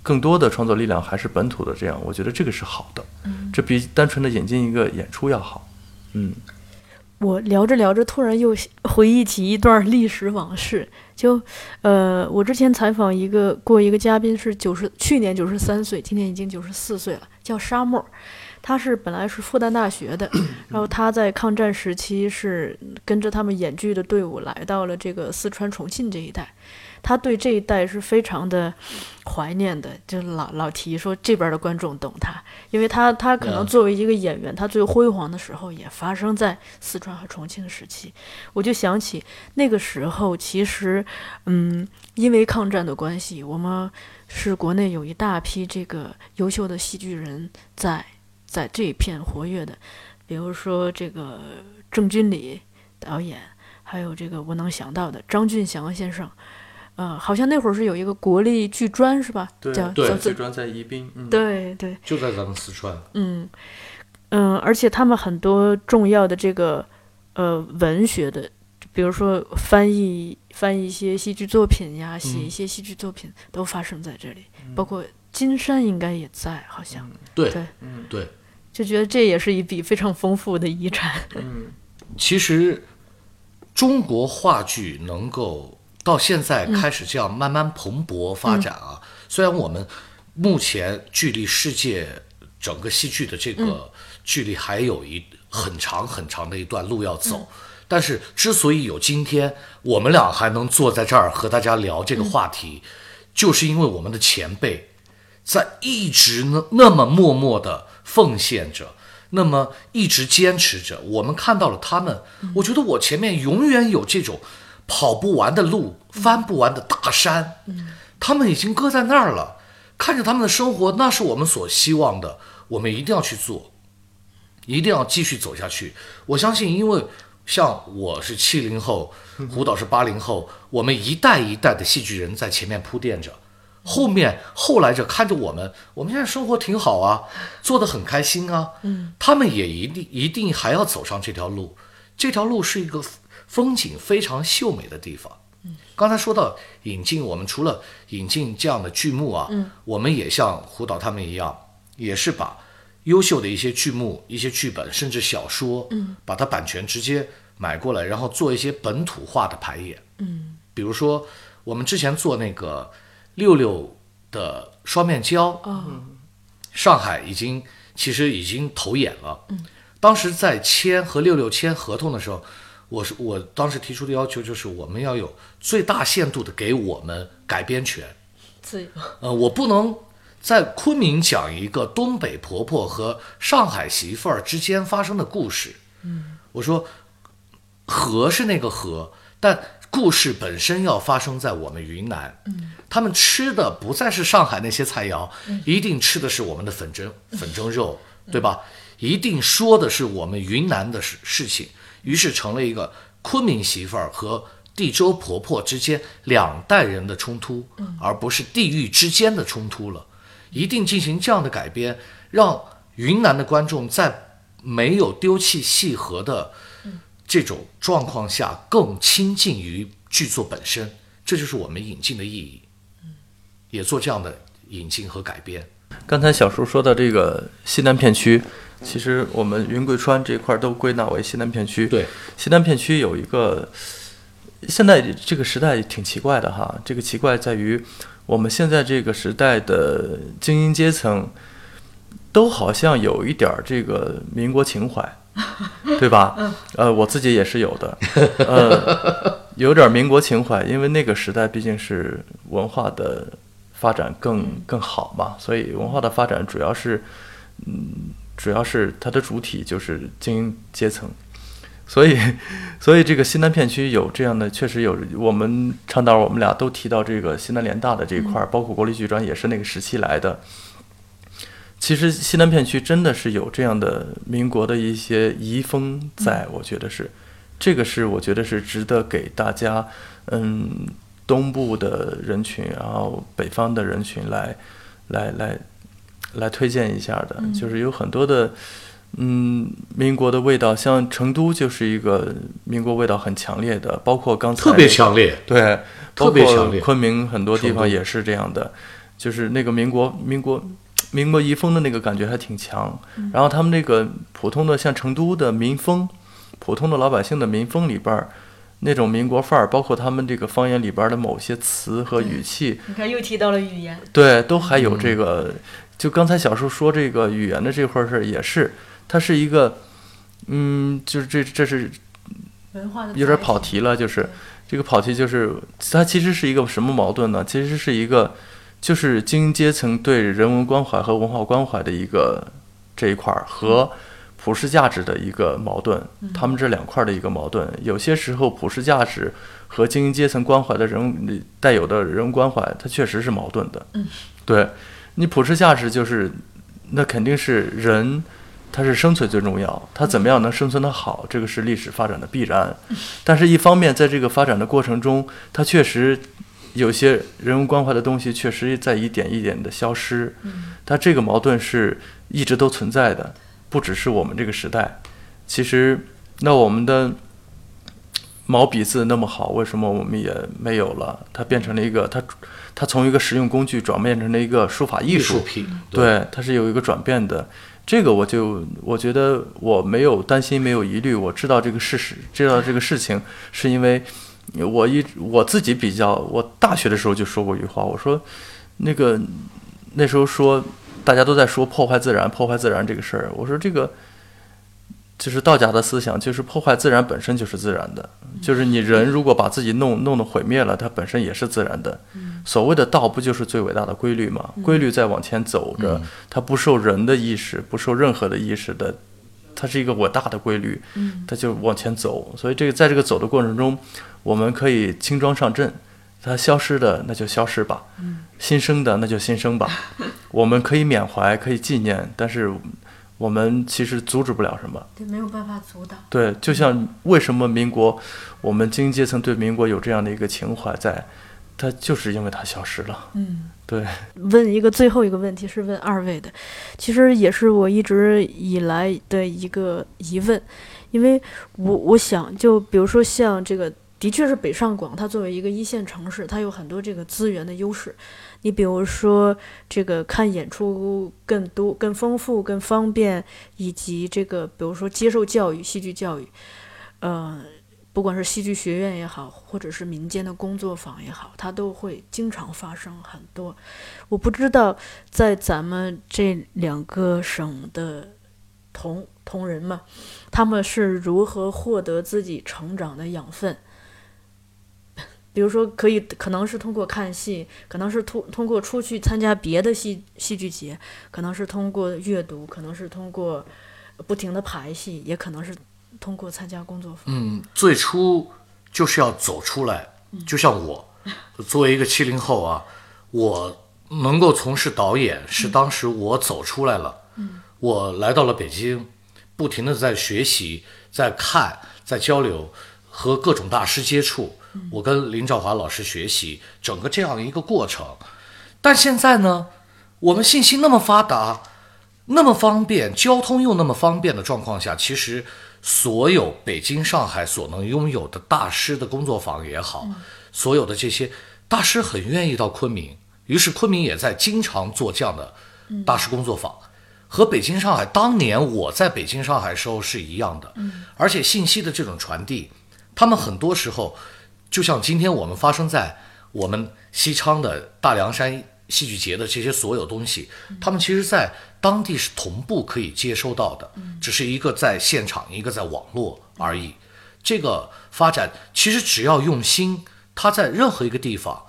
[0.01, 3.03] 更多的创作力量还是本土的，这样我觉得这个是好的。
[3.25, 5.67] 嗯这比单纯的引进一个演出要好。
[6.11, 6.33] 嗯，
[7.19, 8.53] 我聊着聊着，突然又
[8.83, 10.87] 回忆起一段历史往事。
[11.15, 11.41] 就，
[11.81, 18.05] 呃，我之前采访一个过一个嘉宾是九十，去年九十三岁，今年已经九十四岁了，叫沙漠。
[18.67, 20.27] 他是本来是复旦大学的，
[20.69, 26.51] 然后他在抗战时期是跟着他们演剧的队伍来到了这个四川重庆这一带。
[27.03, 28.73] 他对这一带是非常的
[29.23, 32.33] 怀念的，就老老提说这边的观众懂他，
[32.71, 38.11] 因为他他可能嗯作为一个演员，他最辉煌的时候也发生在四川和重庆时期。
[38.53, 41.05] 我就想起那个时候，其实，
[41.45, 43.91] 嗯，因为抗战的关系，我们
[44.27, 48.03] 是国内有一大批这个优秀的戏剧人在
[48.55, 49.77] 在这一片活跃的，
[50.25, 51.41] 比如说这个
[51.91, 52.61] 郑君里
[52.97, 53.37] 导演，
[53.83, 56.29] 还有这个我能想到的张俊祥先生。
[56.95, 59.49] 呃，好像那会儿是有一个国立剧专是吧？
[59.59, 61.11] 对叫对叫最主要在宜宾。
[61.15, 63.49] 嗯，对对，就在咱们四川，嗯
[64.29, 66.87] 嗯，而且他们很多重要的这个
[67.33, 68.49] 呃文学的，
[68.93, 75.03] 比如说翻译翻译一些戏剧作品呀，写一些戏剧作品，都发生在这里，包括
[75.33, 78.25] 金山应该也在，好像对对嗯对。
[78.75, 81.21] 就觉得这也是一笔非常丰富的遗产。
[81.37, 81.67] 嗯
[82.17, 82.85] 其实
[83.73, 88.99] 中国话剧能够到现在开始这样慢慢蓬勃发展啊，
[89.29, 89.87] 虽然我们
[90.33, 92.07] 目前距离世界
[92.59, 93.91] 整个戏剧的这个
[94.23, 97.47] 距离还有一很长很长的一段路要走，
[97.87, 102.81] 但是之所以有今天我们俩还能坐在这儿和大家聊这个话题，
[103.33, 104.89] 就是因为我们的前辈
[105.43, 108.95] 在一直那那么默默的奉献着，
[109.31, 111.01] 那么一直坚持着。
[111.01, 112.21] 我们看到了他们，
[112.55, 114.39] 我觉得我前面永远有这种
[114.87, 117.55] 跑不完的路、翻不完的大山，
[118.17, 119.57] 他们已经搁在那儿了。
[119.97, 122.39] 看着他们的生活，那是我们所希望的，
[122.69, 123.73] 我们一定要去做，
[124.65, 125.93] 一定要继续走下去。
[126.25, 127.05] 我相信，因为
[127.45, 129.13] 像我是七零后，
[129.51, 133.33] 胡导是八零后，我们一代一代的戏剧人在前面铺垫着，
[133.85, 137.23] 后面后来者看着我们，我们现在生活挺好啊，
[137.61, 141.77] 做得很开心啊，嗯，他们也一定一定还要走上这条路，
[142.17, 143.01] 这条路是一个
[143.47, 145.31] 风景非常秀美的地方。
[145.95, 151.57] 刚才说到引进，我们除了引进这样的剧目啊，嗯，我们也像胡导他们一样，
[151.95, 152.57] 也是把
[153.03, 157.27] 优秀的一些剧目、一些剧本，甚至小说，嗯，把它版权直接
[157.57, 161.25] 买过来，然后做一些本土化的排演，嗯，比如说
[161.63, 162.91] 我们之前做那个
[163.35, 163.95] 六六
[164.31, 165.85] 的双面胶，哦，
[166.73, 167.63] 上海已经
[167.95, 169.45] 其实已经投演了。
[169.49, 169.65] 嗯，
[169.99, 172.43] 当时在签和六六签合同的时候，
[172.89, 178.15] 我是我当时提出的要求就是我们要有最大限度的给我们改编权。
[178.61, 179.95] 自由，呃，我不能
[180.41, 185.75] 在昆明讲一个东北婆婆和上海媳妇儿之间发生的故事。
[186.03, 186.85] 嗯，我说
[187.85, 189.63] 和是那个和，但
[189.95, 192.37] 故事本身要发生在我们云南。
[192.47, 195.29] 嗯，他们吃的不再是上海那些菜肴，
[195.63, 197.97] 一定吃的是我们的粉蒸粉蒸肉，
[198.29, 198.59] 对吧？
[198.99, 201.69] 一定说的是我们云南的事事情，
[202.03, 202.91] 于是成了一个
[203.21, 204.43] 昆明媳妇儿和
[204.75, 207.65] 地州婆婆之间两代人的冲突，
[208.01, 210.05] 而不是地域之间的冲突了。
[210.51, 211.97] 一定进行这样的改编，
[212.31, 212.61] 让
[212.95, 216.51] 云南的观众在没有丢弃戏核的
[217.27, 220.89] 这种状况下，更亲近于剧作本身。
[221.25, 222.61] 这就是我们引进的意义，
[223.71, 225.67] 也做这样的引进和改编。
[226.05, 228.41] 刚才小叔说到这个西南片区，
[228.83, 231.87] 其实我们云贵川这块都归纳为西南片区。
[231.87, 232.05] 对，
[232.37, 233.67] 西南片区有一个，
[234.67, 236.79] 现在这个时代挺奇怪的哈。
[236.85, 237.83] 这个奇怪在于，
[238.27, 241.27] 我们现在这个时代的精英阶层，
[242.31, 245.17] 都好像有一点儿这个民国情怀，
[245.99, 246.35] 对吧？
[246.75, 247.97] 呃，我自己也是有的，
[248.39, 253.27] 呃，有点儿民国情怀，因为那个时代毕竟是文化的
[253.73, 257.03] 发展更更好嘛，所以文化的发展主要是，
[257.65, 261.09] 嗯，主要是它的主体就是精英阶层。
[261.87, 262.17] 所以，
[262.79, 264.97] 所以这个西南片区有这样的，确实有。
[265.15, 270.39] 我们倡导我们俩都提到这个西南联大的这一块儿，包括国立剧专也是那个时期来的。
[271.79, 277.09] 其实西南片区真的是有这样的民国的一些遗风在，我觉得是，
[277.59, 279.87] 这个是我觉得是值得给大家，
[280.27, 280.87] 嗯，
[281.27, 284.55] 东部的人群，然后北方的人群来，
[285.09, 285.59] 来来
[286.33, 288.53] 来推荐一下的，就是有很多的。
[289.17, 295.79] 嗯，民国的味道，像成都就是一个民国味道很强烈的，包括刚才特别强烈，对，
[296.13, 296.81] 特别强烈。
[296.81, 298.73] 昆明很多地方也是这样的，
[299.17, 300.61] 就是那个民国、民国、
[301.15, 302.99] 民国遗风的那个感觉还挺强。
[303.31, 306.09] 然后他们那个普通的像成都的民风，
[306.59, 308.29] 普通的老百姓的民风里边儿，
[308.79, 315.53] 那种民国范儿，包括他们这个方言里边的某些词和语气，你看又提到了语言，对，都还有这个。
[315.97, 318.73] 就刚才小叔说这个语言的这块儿事儿也是。
[319.07, 319.77] 它是一个，
[320.47, 321.89] 嗯，就是这这是
[322.73, 324.29] 文化的有点跑题了，就是
[324.67, 325.55] 这个跑题就是
[325.91, 327.45] 它其实是一个什么矛盾呢？
[327.47, 328.35] 其实是一个
[328.85, 332.45] 就是精英阶层对人文关怀和文化关怀的一个
[332.95, 333.91] 这一块儿和
[334.37, 335.99] 普世价值的一个矛盾，
[336.35, 337.67] 他们这两块的一个矛盾。
[337.81, 339.33] 有些时候普世价值
[339.67, 343.83] 和精英阶层关怀的人带有的人文关怀，它确实是矛盾的。
[343.93, 344.05] 嗯，
[344.45, 344.69] 对
[345.15, 346.31] 你普世价值就是
[346.91, 348.23] 那肯定是人。
[348.71, 352.75] 它是生存最重要，它怎么样能生存得好，这个是历史发展的必然。
[353.23, 356.19] 但是，一方面，在这个发展的过程中，它确实
[356.75, 360.35] 有些人文关怀的东西确实在一点一点的消失。
[360.85, 363.33] 但这个矛盾是一直都存在的，
[363.69, 365.01] 不只是我们这个时代。
[365.47, 366.05] 其实，
[366.41, 367.11] 那我们的
[368.45, 371.25] 毛笔字那么好，为什么我们也没有了？
[371.33, 372.21] 它变成了一个，它
[372.75, 375.65] 它从一个实用工具转变成了一个书法艺术品。
[375.89, 377.47] 对，它是有一个转变的。
[377.85, 381.13] 这个我就我觉得我没有担心，没有疑虑。
[381.13, 383.21] 我知道这个事实，知道这个事情，
[383.51, 384.03] 是因为
[384.53, 386.15] 我一我自己比较。
[386.15, 388.21] 我大学的时候就说过一句话，我说
[388.77, 389.19] 那个
[389.95, 390.63] 那时候说
[391.03, 393.31] 大家都在说破坏自然，破坏自然这个事儿。
[393.35, 393.91] 我说这个
[395.17, 398.09] 就是道家的思想，就是破坏自然本身就是自然的，
[398.41, 401.99] 就是你人如果把自己弄弄得毁灭了，它本身也是自然的。
[402.45, 404.53] 所谓的道不就是最伟大的规律吗？
[404.61, 408.93] 规律在往前走着，它不受人的意识，不受任何的意识的，
[409.55, 410.81] 它是一个我大的规律，
[411.27, 412.35] 它就往前走。
[412.37, 413.77] 所以这个在这个走的过程中，
[414.23, 415.73] 我们可以轻装上阵，
[416.21, 417.83] 它消失的那就消失吧，
[418.37, 419.69] 新生的那就新生吧。
[420.31, 422.51] 我们可以缅怀，可以纪念，但是
[423.17, 424.85] 我们其实阻止不了什么。
[424.95, 425.97] 对，没有办法阻挡。
[426.09, 427.99] 对，就像为什么民国，
[428.41, 431.05] 我们精英阶层对民国有这样的一个情怀在。
[431.57, 433.05] 它就是因为它消失了。
[433.13, 433.85] 嗯，对。
[434.15, 436.31] 问一个最后一个问题，是问二位的，
[436.77, 440.41] 其实也是我一直以来的一个疑问，
[440.91, 441.21] 因为
[441.57, 447.95] 我我想，就比如说像这个，的确是北上广，它作为一个一线城市，它有很多这个资源的优势。
[448.43, 449.35] 你比如说
[449.67, 453.23] 这个看演出更多、更丰富、更方便，
[453.57, 456.27] 以及这个比如说接受教育、戏剧教育，
[457.01, 457.41] 嗯。
[457.95, 463.55] 不管是戏剧学院也好，或者是民间的工作坊也好，它都会经常发生很多。
[464.09, 464.77] 我不知道
[465.09, 468.09] 在咱们这两个省的
[468.73, 469.79] 同同仁们，
[470.29, 473.55] 他们是如何获得自己成长的养分。
[475.31, 480.77] 比如说，可以可能是通过看戏，可能是通通过出去参加别的戏戏剧节，
[481.11, 483.45] 可能是通过阅读，可能是通过
[484.05, 485.55] 不停的排戏，也可能是。
[486.05, 488.31] 通过参加工作坊，嗯，最初
[488.71, 489.87] 就是要走出来。
[490.27, 490.87] 就像我，
[491.47, 492.63] 作为一个七零后啊，
[493.09, 496.95] 我能够从事导演，是当时我走出来了。
[497.15, 498.87] 嗯，我来到了北京，
[499.35, 502.53] 不停的在学习，在看，在交流，
[502.87, 504.37] 和各种大师接触。
[504.71, 507.83] 我跟林兆华老师学习，整个这样一个过程。
[508.61, 509.47] 但现在呢，
[509.99, 511.41] 我们信息那么发达，
[512.05, 515.25] 那么方便，交通又那么方便的状况下，其实。
[515.67, 519.89] 所有北京、上海所能拥有的大师的工作坊也好，
[520.31, 521.11] 所有的这些
[521.47, 522.95] 大师很愿意到昆明，
[523.25, 525.33] 于是昆明也在经常做这样的
[525.83, 526.55] 大师工作坊，
[527.07, 530.53] 和北京、上海当年我在北京、上海时候是一样的。
[530.97, 532.51] 而且信息的这种传递，
[532.93, 533.97] 他们很多时候
[534.51, 535.97] 就像今天我们发生在
[536.31, 540.29] 我们西昌的大凉山戏剧节的这些所有东西，
[540.61, 541.33] 他们其实在
[541.65, 546.75] 当地是同步可以接收到的，只是一个在现场，一个在网络而已。
[547.23, 551.43] 这个发展其实只要用心，它在任何一个地方，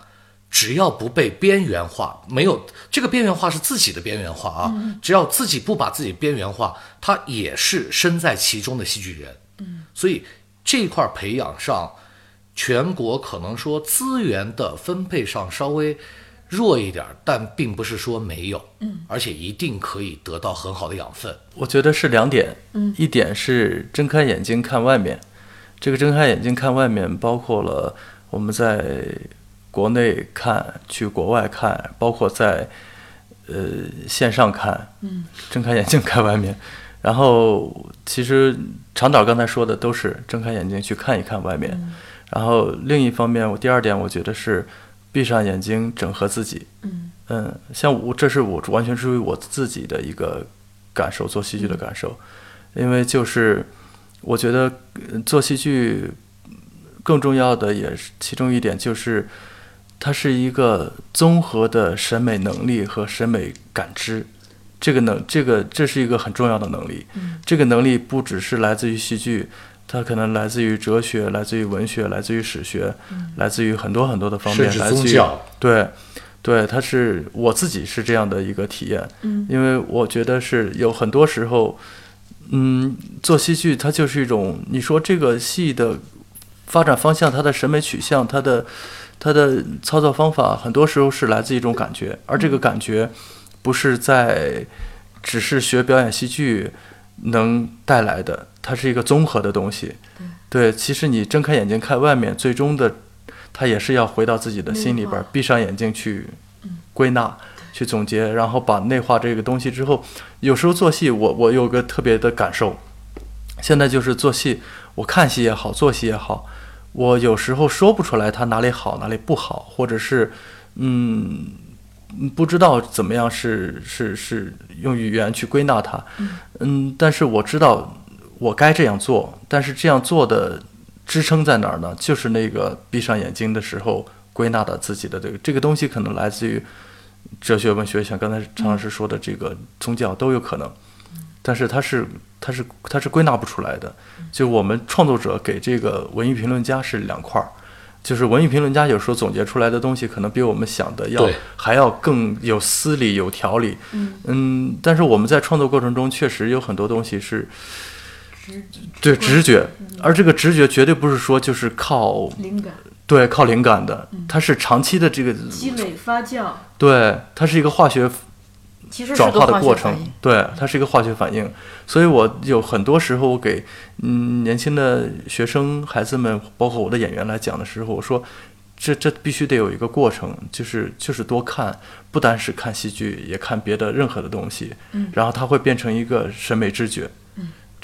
[0.51, 9.37] 只要不被边缘化，没有这个边缘化是自己的边缘化啊，只要自己不把自己边缘化，他也是身在其中的戏剧人。
[9.93, 10.25] 所以
[10.65, 11.93] 这块培养上，
[12.55, 15.99] 全国可能说资源的分配上稍微
[16.49, 21.35] 弱一点儿，但并不是说没有，嗯，而且一定可以得到很好的养分。
[21.55, 25.19] 我觉得是两点，嗯，一点是睁开眼睛看外面，
[25.81, 27.95] 这个睁开眼睛看外面，包括了
[28.31, 29.05] 我们在
[29.71, 32.69] 国内看，去国外看，包括在
[33.49, 33.57] 呃
[34.09, 36.57] 线上看，嗯， 睁开眼睛看外面。
[37.03, 38.57] 然后其实
[38.95, 41.79] 长导刚才说的都是睁开眼睛去看一看外面。
[42.31, 44.67] 然后另一方面，我第二点我觉得是
[45.17, 46.67] 闭上眼睛整合自己。
[47.31, 50.47] 嗯像我这是我完全出于我自己的一个
[50.93, 52.19] 感受，做戏剧的感受，
[52.75, 53.65] 因为就是
[54.21, 54.71] 我觉得
[55.11, 56.11] 呃做戏剧
[57.03, 59.27] 更重要的也是其中一点就是，
[59.99, 64.27] 它是一个综合的审美能力和审美感知。
[64.79, 67.07] 这个能，这个这是一个很重要的能力。
[67.47, 69.49] 这个能力不只是来自于戏剧，
[69.89, 72.93] 它可能来自于哲学，来自于文学，来自于史学，
[73.37, 75.47] 来自于很多很多的方面，来自于宗教。
[75.59, 75.89] 对，
[76.43, 81.79] 对，它是我自己是这样的一个体验，嗯，因为我觉得是有很多时候，
[82.51, 85.99] 嗯，做戏剧它就是一种，你说这个戏的
[86.67, 88.67] 发展方向，它的审美取向，它的
[89.19, 93.09] 它的操作方法，很多时候是来自一种感觉，而这个感觉
[93.63, 94.67] 不是在
[95.23, 96.71] 只是学表演戏剧
[97.23, 99.95] 能带来的，它是一个综合的东西。
[100.49, 102.97] 对，其实你睁开眼睛看外面，最终的
[103.53, 106.27] 它也是要回到自己的心里边，儿闭上眼睛去
[106.93, 107.37] 归纳、
[107.73, 110.05] 去总结，然后把内化这个东西之后，
[110.41, 112.77] 有时候做戏，我我有个特别的感受，
[113.63, 114.61] 现在就是做戏，
[114.97, 116.47] 我看戏也好，做戏也好，
[116.93, 120.33] 我有时候说不出来它哪里好，哪里不好，或者是
[120.75, 121.47] 嗯。
[122.19, 126.03] 嗯不知道怎么样是是是用语言去归纳它，
[126.61, 127.93] 嗯，但是我知道
[128.39, 130.63] 我该这样做，但是这样做的
[131.07, 131.95] 支撑在哪儿呢？
[131.99, 136.63] 就是那个闭上眼睛的时候归纳的自己的这个这个东西，可能来自于
[137.41, 140.71] 哲学、文学，像刚才常老师说的这个宗教都有可能，
[141.43, 142.07] 但是它是
[142.41, 143.95] 它是它是归纳不出来的。
[144.31, 147.49] 就我们创作者给这个文艺评论家是两块儿。
[148.03, 153.77] 就是文艺评论家有时候总结出来的东西，可能比我们想的要还要更有思理、有条理。
[153.93, 157.49] 嗯但是我们在创作过程中，确实有很多东西是
[159.01, 159.67] 对直觉，
[160.03, 162.73] 而这个直觉绝对不是说就是靠灵感。
[163.07, 168.11] 对靠灵感的，它是长期的这个积累发酵，对，它是一个化学
[169.15, 171.49] 转化化的过程对，它是一个化学反应。
[171.87, 173.65] 所以我有很多时候我给
[174.03, 178.23] 嗯年轻的学生、孩子们，包括我的演员来讲的时候，我说。
[178.79, 181.75] 这这必须得有一个过程，就是就是多看，
[182.11, 185.09] 不单是看戏剧，也看别的任何的东西，嗯。
[185.15, 187.09] 然后它会变成一个审美知觉，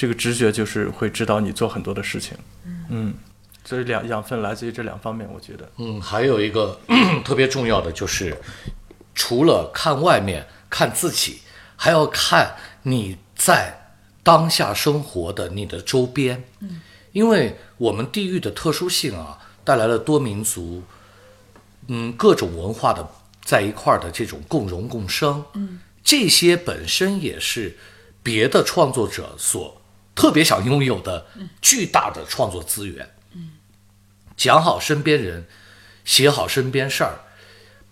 [0.02, 2.36] 这个直觉就是会指导你做很多的事情，
[2.90, 3.14] 嗯，
[3.64, 6.76] 所以两养分来自于这两方面，我觉得，嗯，还有一个
[7.24, 8.36] 特别重要的就是，
[9.14, 11.42] 除了看外面、看自己，
[11.76, 13.92] 还要看你在
[14.24, 16.42] 当下生活的你的周边。
[16.58, 16.80] 嗯，
[17.12, 20.82] 因为我们地域的特殊性啊，带来了多民族，
[21.86, 23.08] 嗯，各种文化的
[23.44, 25.44] 在一块儿的这种共荣共生。
[25.54, 27.76] 嗯，这些本身也是
[28.20, 29.80] 别的创作者所
[30.14, 31.26] 特别想拥有的
[31.60, 33.10] 巨大的创作资源。
[34.36, 35.46] 讲好身边人，
[36.04, 37.20] 写好身边事儿，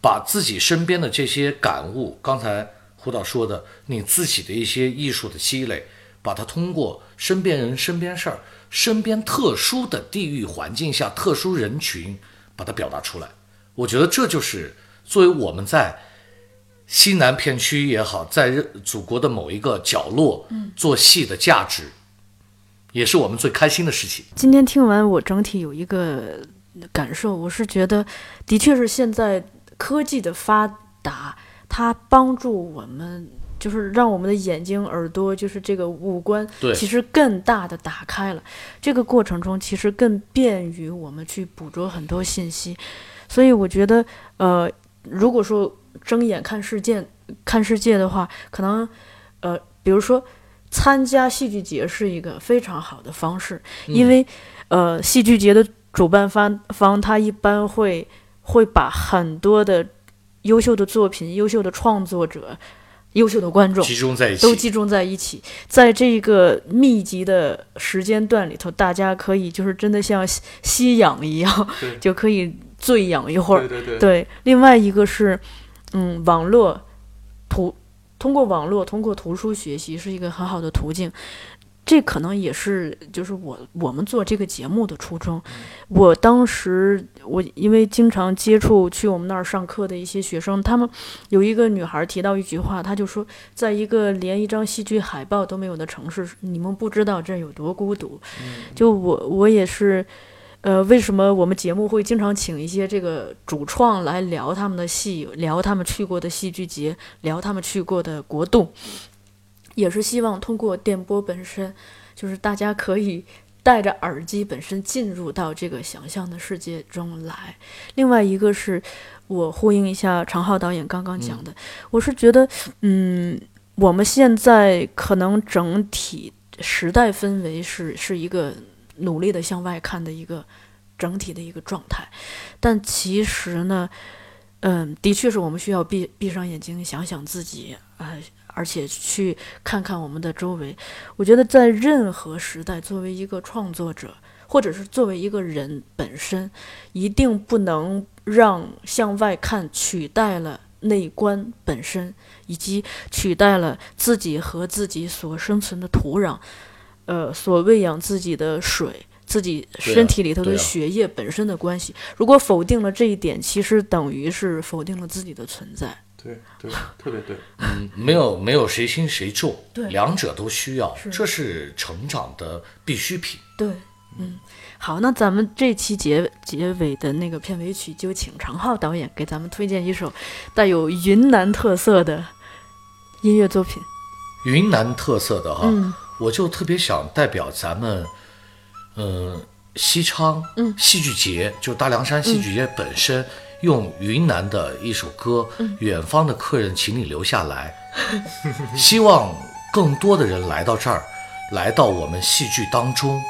[0.00, 5.86] 把自己身边的这些感悟，刚才胡导说的，你自己的一些艺术的积累，
[6.22, 12.18] 把它通过身边人、身边事儿、身边特殊的地域环境下、特殊人群，
[12.56, 13.28] 把它表达出来。
[13.74, 15.96] 我觉得这就是作为我们在
[16.86, 18.50] 西南片区也好，在
[18.84, 21.92] 祖国的某一个角落做戏的价值，
[22.92, 24.24] 也是我们最开心的事情。
[24.34, 26.40] 今天听完，我整体有一个
[26.92, 28.04] 感受，我是觉得，
[28.46, 29.44] 的确是现在
[29.76, 30.66] 科技的发
[31.02, 31.36] 达，
[31.68, 33.28] 它帮助我们，
[33.58, 38.42] 就是让我们的眼睛、耳朵，就是这个五官，其实更大的打开了。
[38.80, 42.76] 这个过程中，其实更便于我们去捕捉很多信息。
[43.28, 44.04] 所以我觉得，
[44.38, 44.70] 呃，
[45.04, 47.06] 如果说睁眼看世界，
[47.44, 48.88] 看世界的话，可能
[49.40, 50.24] 呃，比如说
[50.70, 54.24] 参加戏剧节是一个非常好的方式，因为
[54.68, 58.06] 呃，戏剧节的主办方方他一般会
[58.42, 59.84] 会把很多的
[60.42, 62.56] 优秀的作品、优秀的创作者、
[63.14, 71.68] 优秀的观众集中在一起，都集中在一起，在这个密集的时间段里头，大家可以就是真的像吸吸氧一样，
[72.00, 73.66] 就可以醉氧一会儿。
[73.66, 75.38] 对对对，另外一个是，
[75.92, 76.80] 嗯，网络
[77.48, 77.74] 图
[78.20, 81.10] 通过网络通过图书学习是一个很好的途径。
[81.82, 85.42] 这可能也是就是我我们做这个节目的初衷。
[85.88, 90.88] 我当时我因为经常接触去我们那儿上课的一些学生，他们
[91.30, 98.20] 有一个女孩提到一句话，她就说，在一个连一张戏剧海报都没有的城市，你们不知道这有多孤独。
[98.74, 100.06] 就我我也是。
[100.62, 108.70] 呃，为什么我们节目会经常请一些这个主创来聊他们的戏，聊他们去过的戏剧节，聊他们去过的国度，
[109.74, 111.74] 也是希望通过电波本身，
[112.14, 113.24] 就是大家可以
[113.62, 117.56] 带着耳机本身进入到这个想象的世界中来。
[117.94, 118.82] 另外一个是
[119.28, 121.54] 我呼应一下常浩导演刚刚讲的，
[121.90, 122.46] 我是觉得，
[122.82, 123.40] 嗯，
[123.76, 128.52] 我们现在可能整体时代氛围是是一个。
[129.00, 130.44] 努力的向外看的一个
[130.98, 132.08] 整体的一个状态，
[132.60, 133.88] 但其实呢，
[134.60, 140.76] 嗯，的确是我们需要闭闭上眼睛想想自己啊、呃，而且去看看我们的周围。
[141.16, 144.14] 我觉得在任何时代，作为一个创作者，
[144.46, 146.50] 或者是作为一个人本身，
[146.92, 152.14] 一定不能让向外看取代了内观本身，
[152.46, 156.38] 以及取代了自己和自己所生存的土壤。
[157.10, 166.04] 呃，所喂养自己的水，自己身体里头的血液本身的关系，如果否定了这一点，其实等于是否定了自己的存在。
[166.22, 167.34] 对对，特别对。
[167.58, 173.40] 嗯，没有没有谁轻谁重，对，两者都需要，是这是成长的必需品。
[173.58, 173.68] 对，
[174.16, 174.38] 嗯，
[174.78, 180.12] 好，那咱们这期结结尾的那个片尾曲，就请常浩导演给咱们推荐一首
[180.54, 182.24] 带有云南特色的
[183.22, 183.82] 音乐作品。
[184.44, 185.62] 云南特色的哈。
[185.66, 188.04] 嗯我就特别想代表咱们，
[188.96, 189.40] 嗯，
[189.76, 193.24] 西昌，嗯，戏剧节，就大凉山戏剧节本身，
[193.62, 197.74] 用云南的一首歌，嗯远方的客人，请你留下来。
[198.76, 199.34] 希望
[199.72, 201.02] 更多的人来到这儿，
[201.52, 203.20] 来到我们戏剧当中，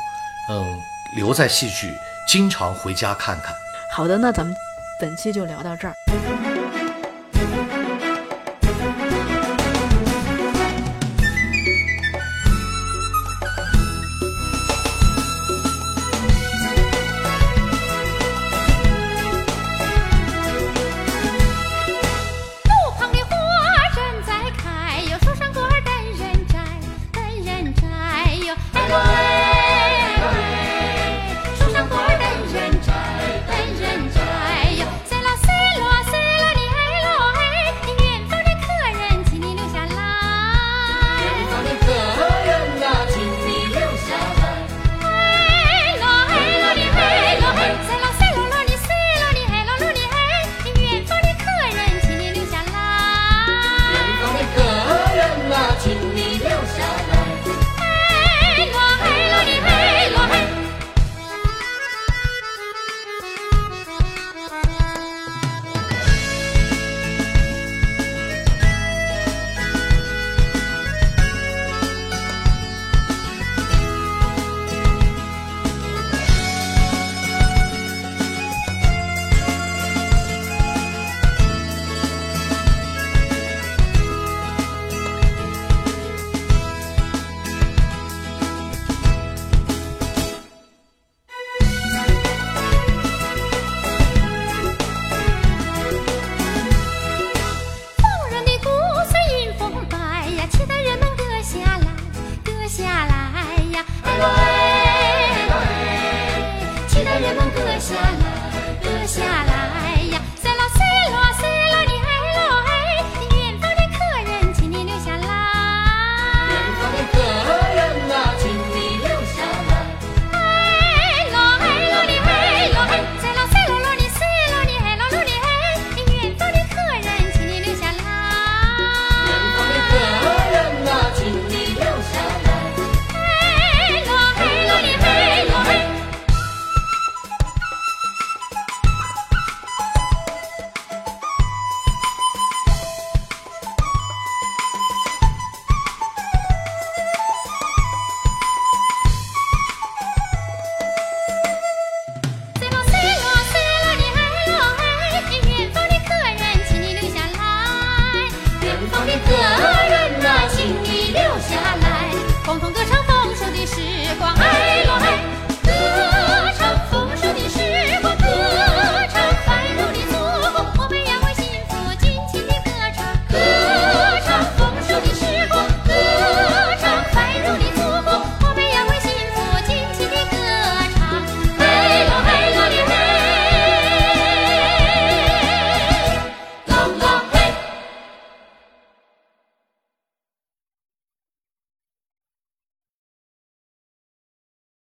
[0.51, 0.79] 嗯，
[1.17, 1.93] 留在戏剧，
[2.27, 3.55] 经常回家看看。
[3.95, 4.55] 好的，那咱们
[5.01, 5.95] 本期就聊到这儿。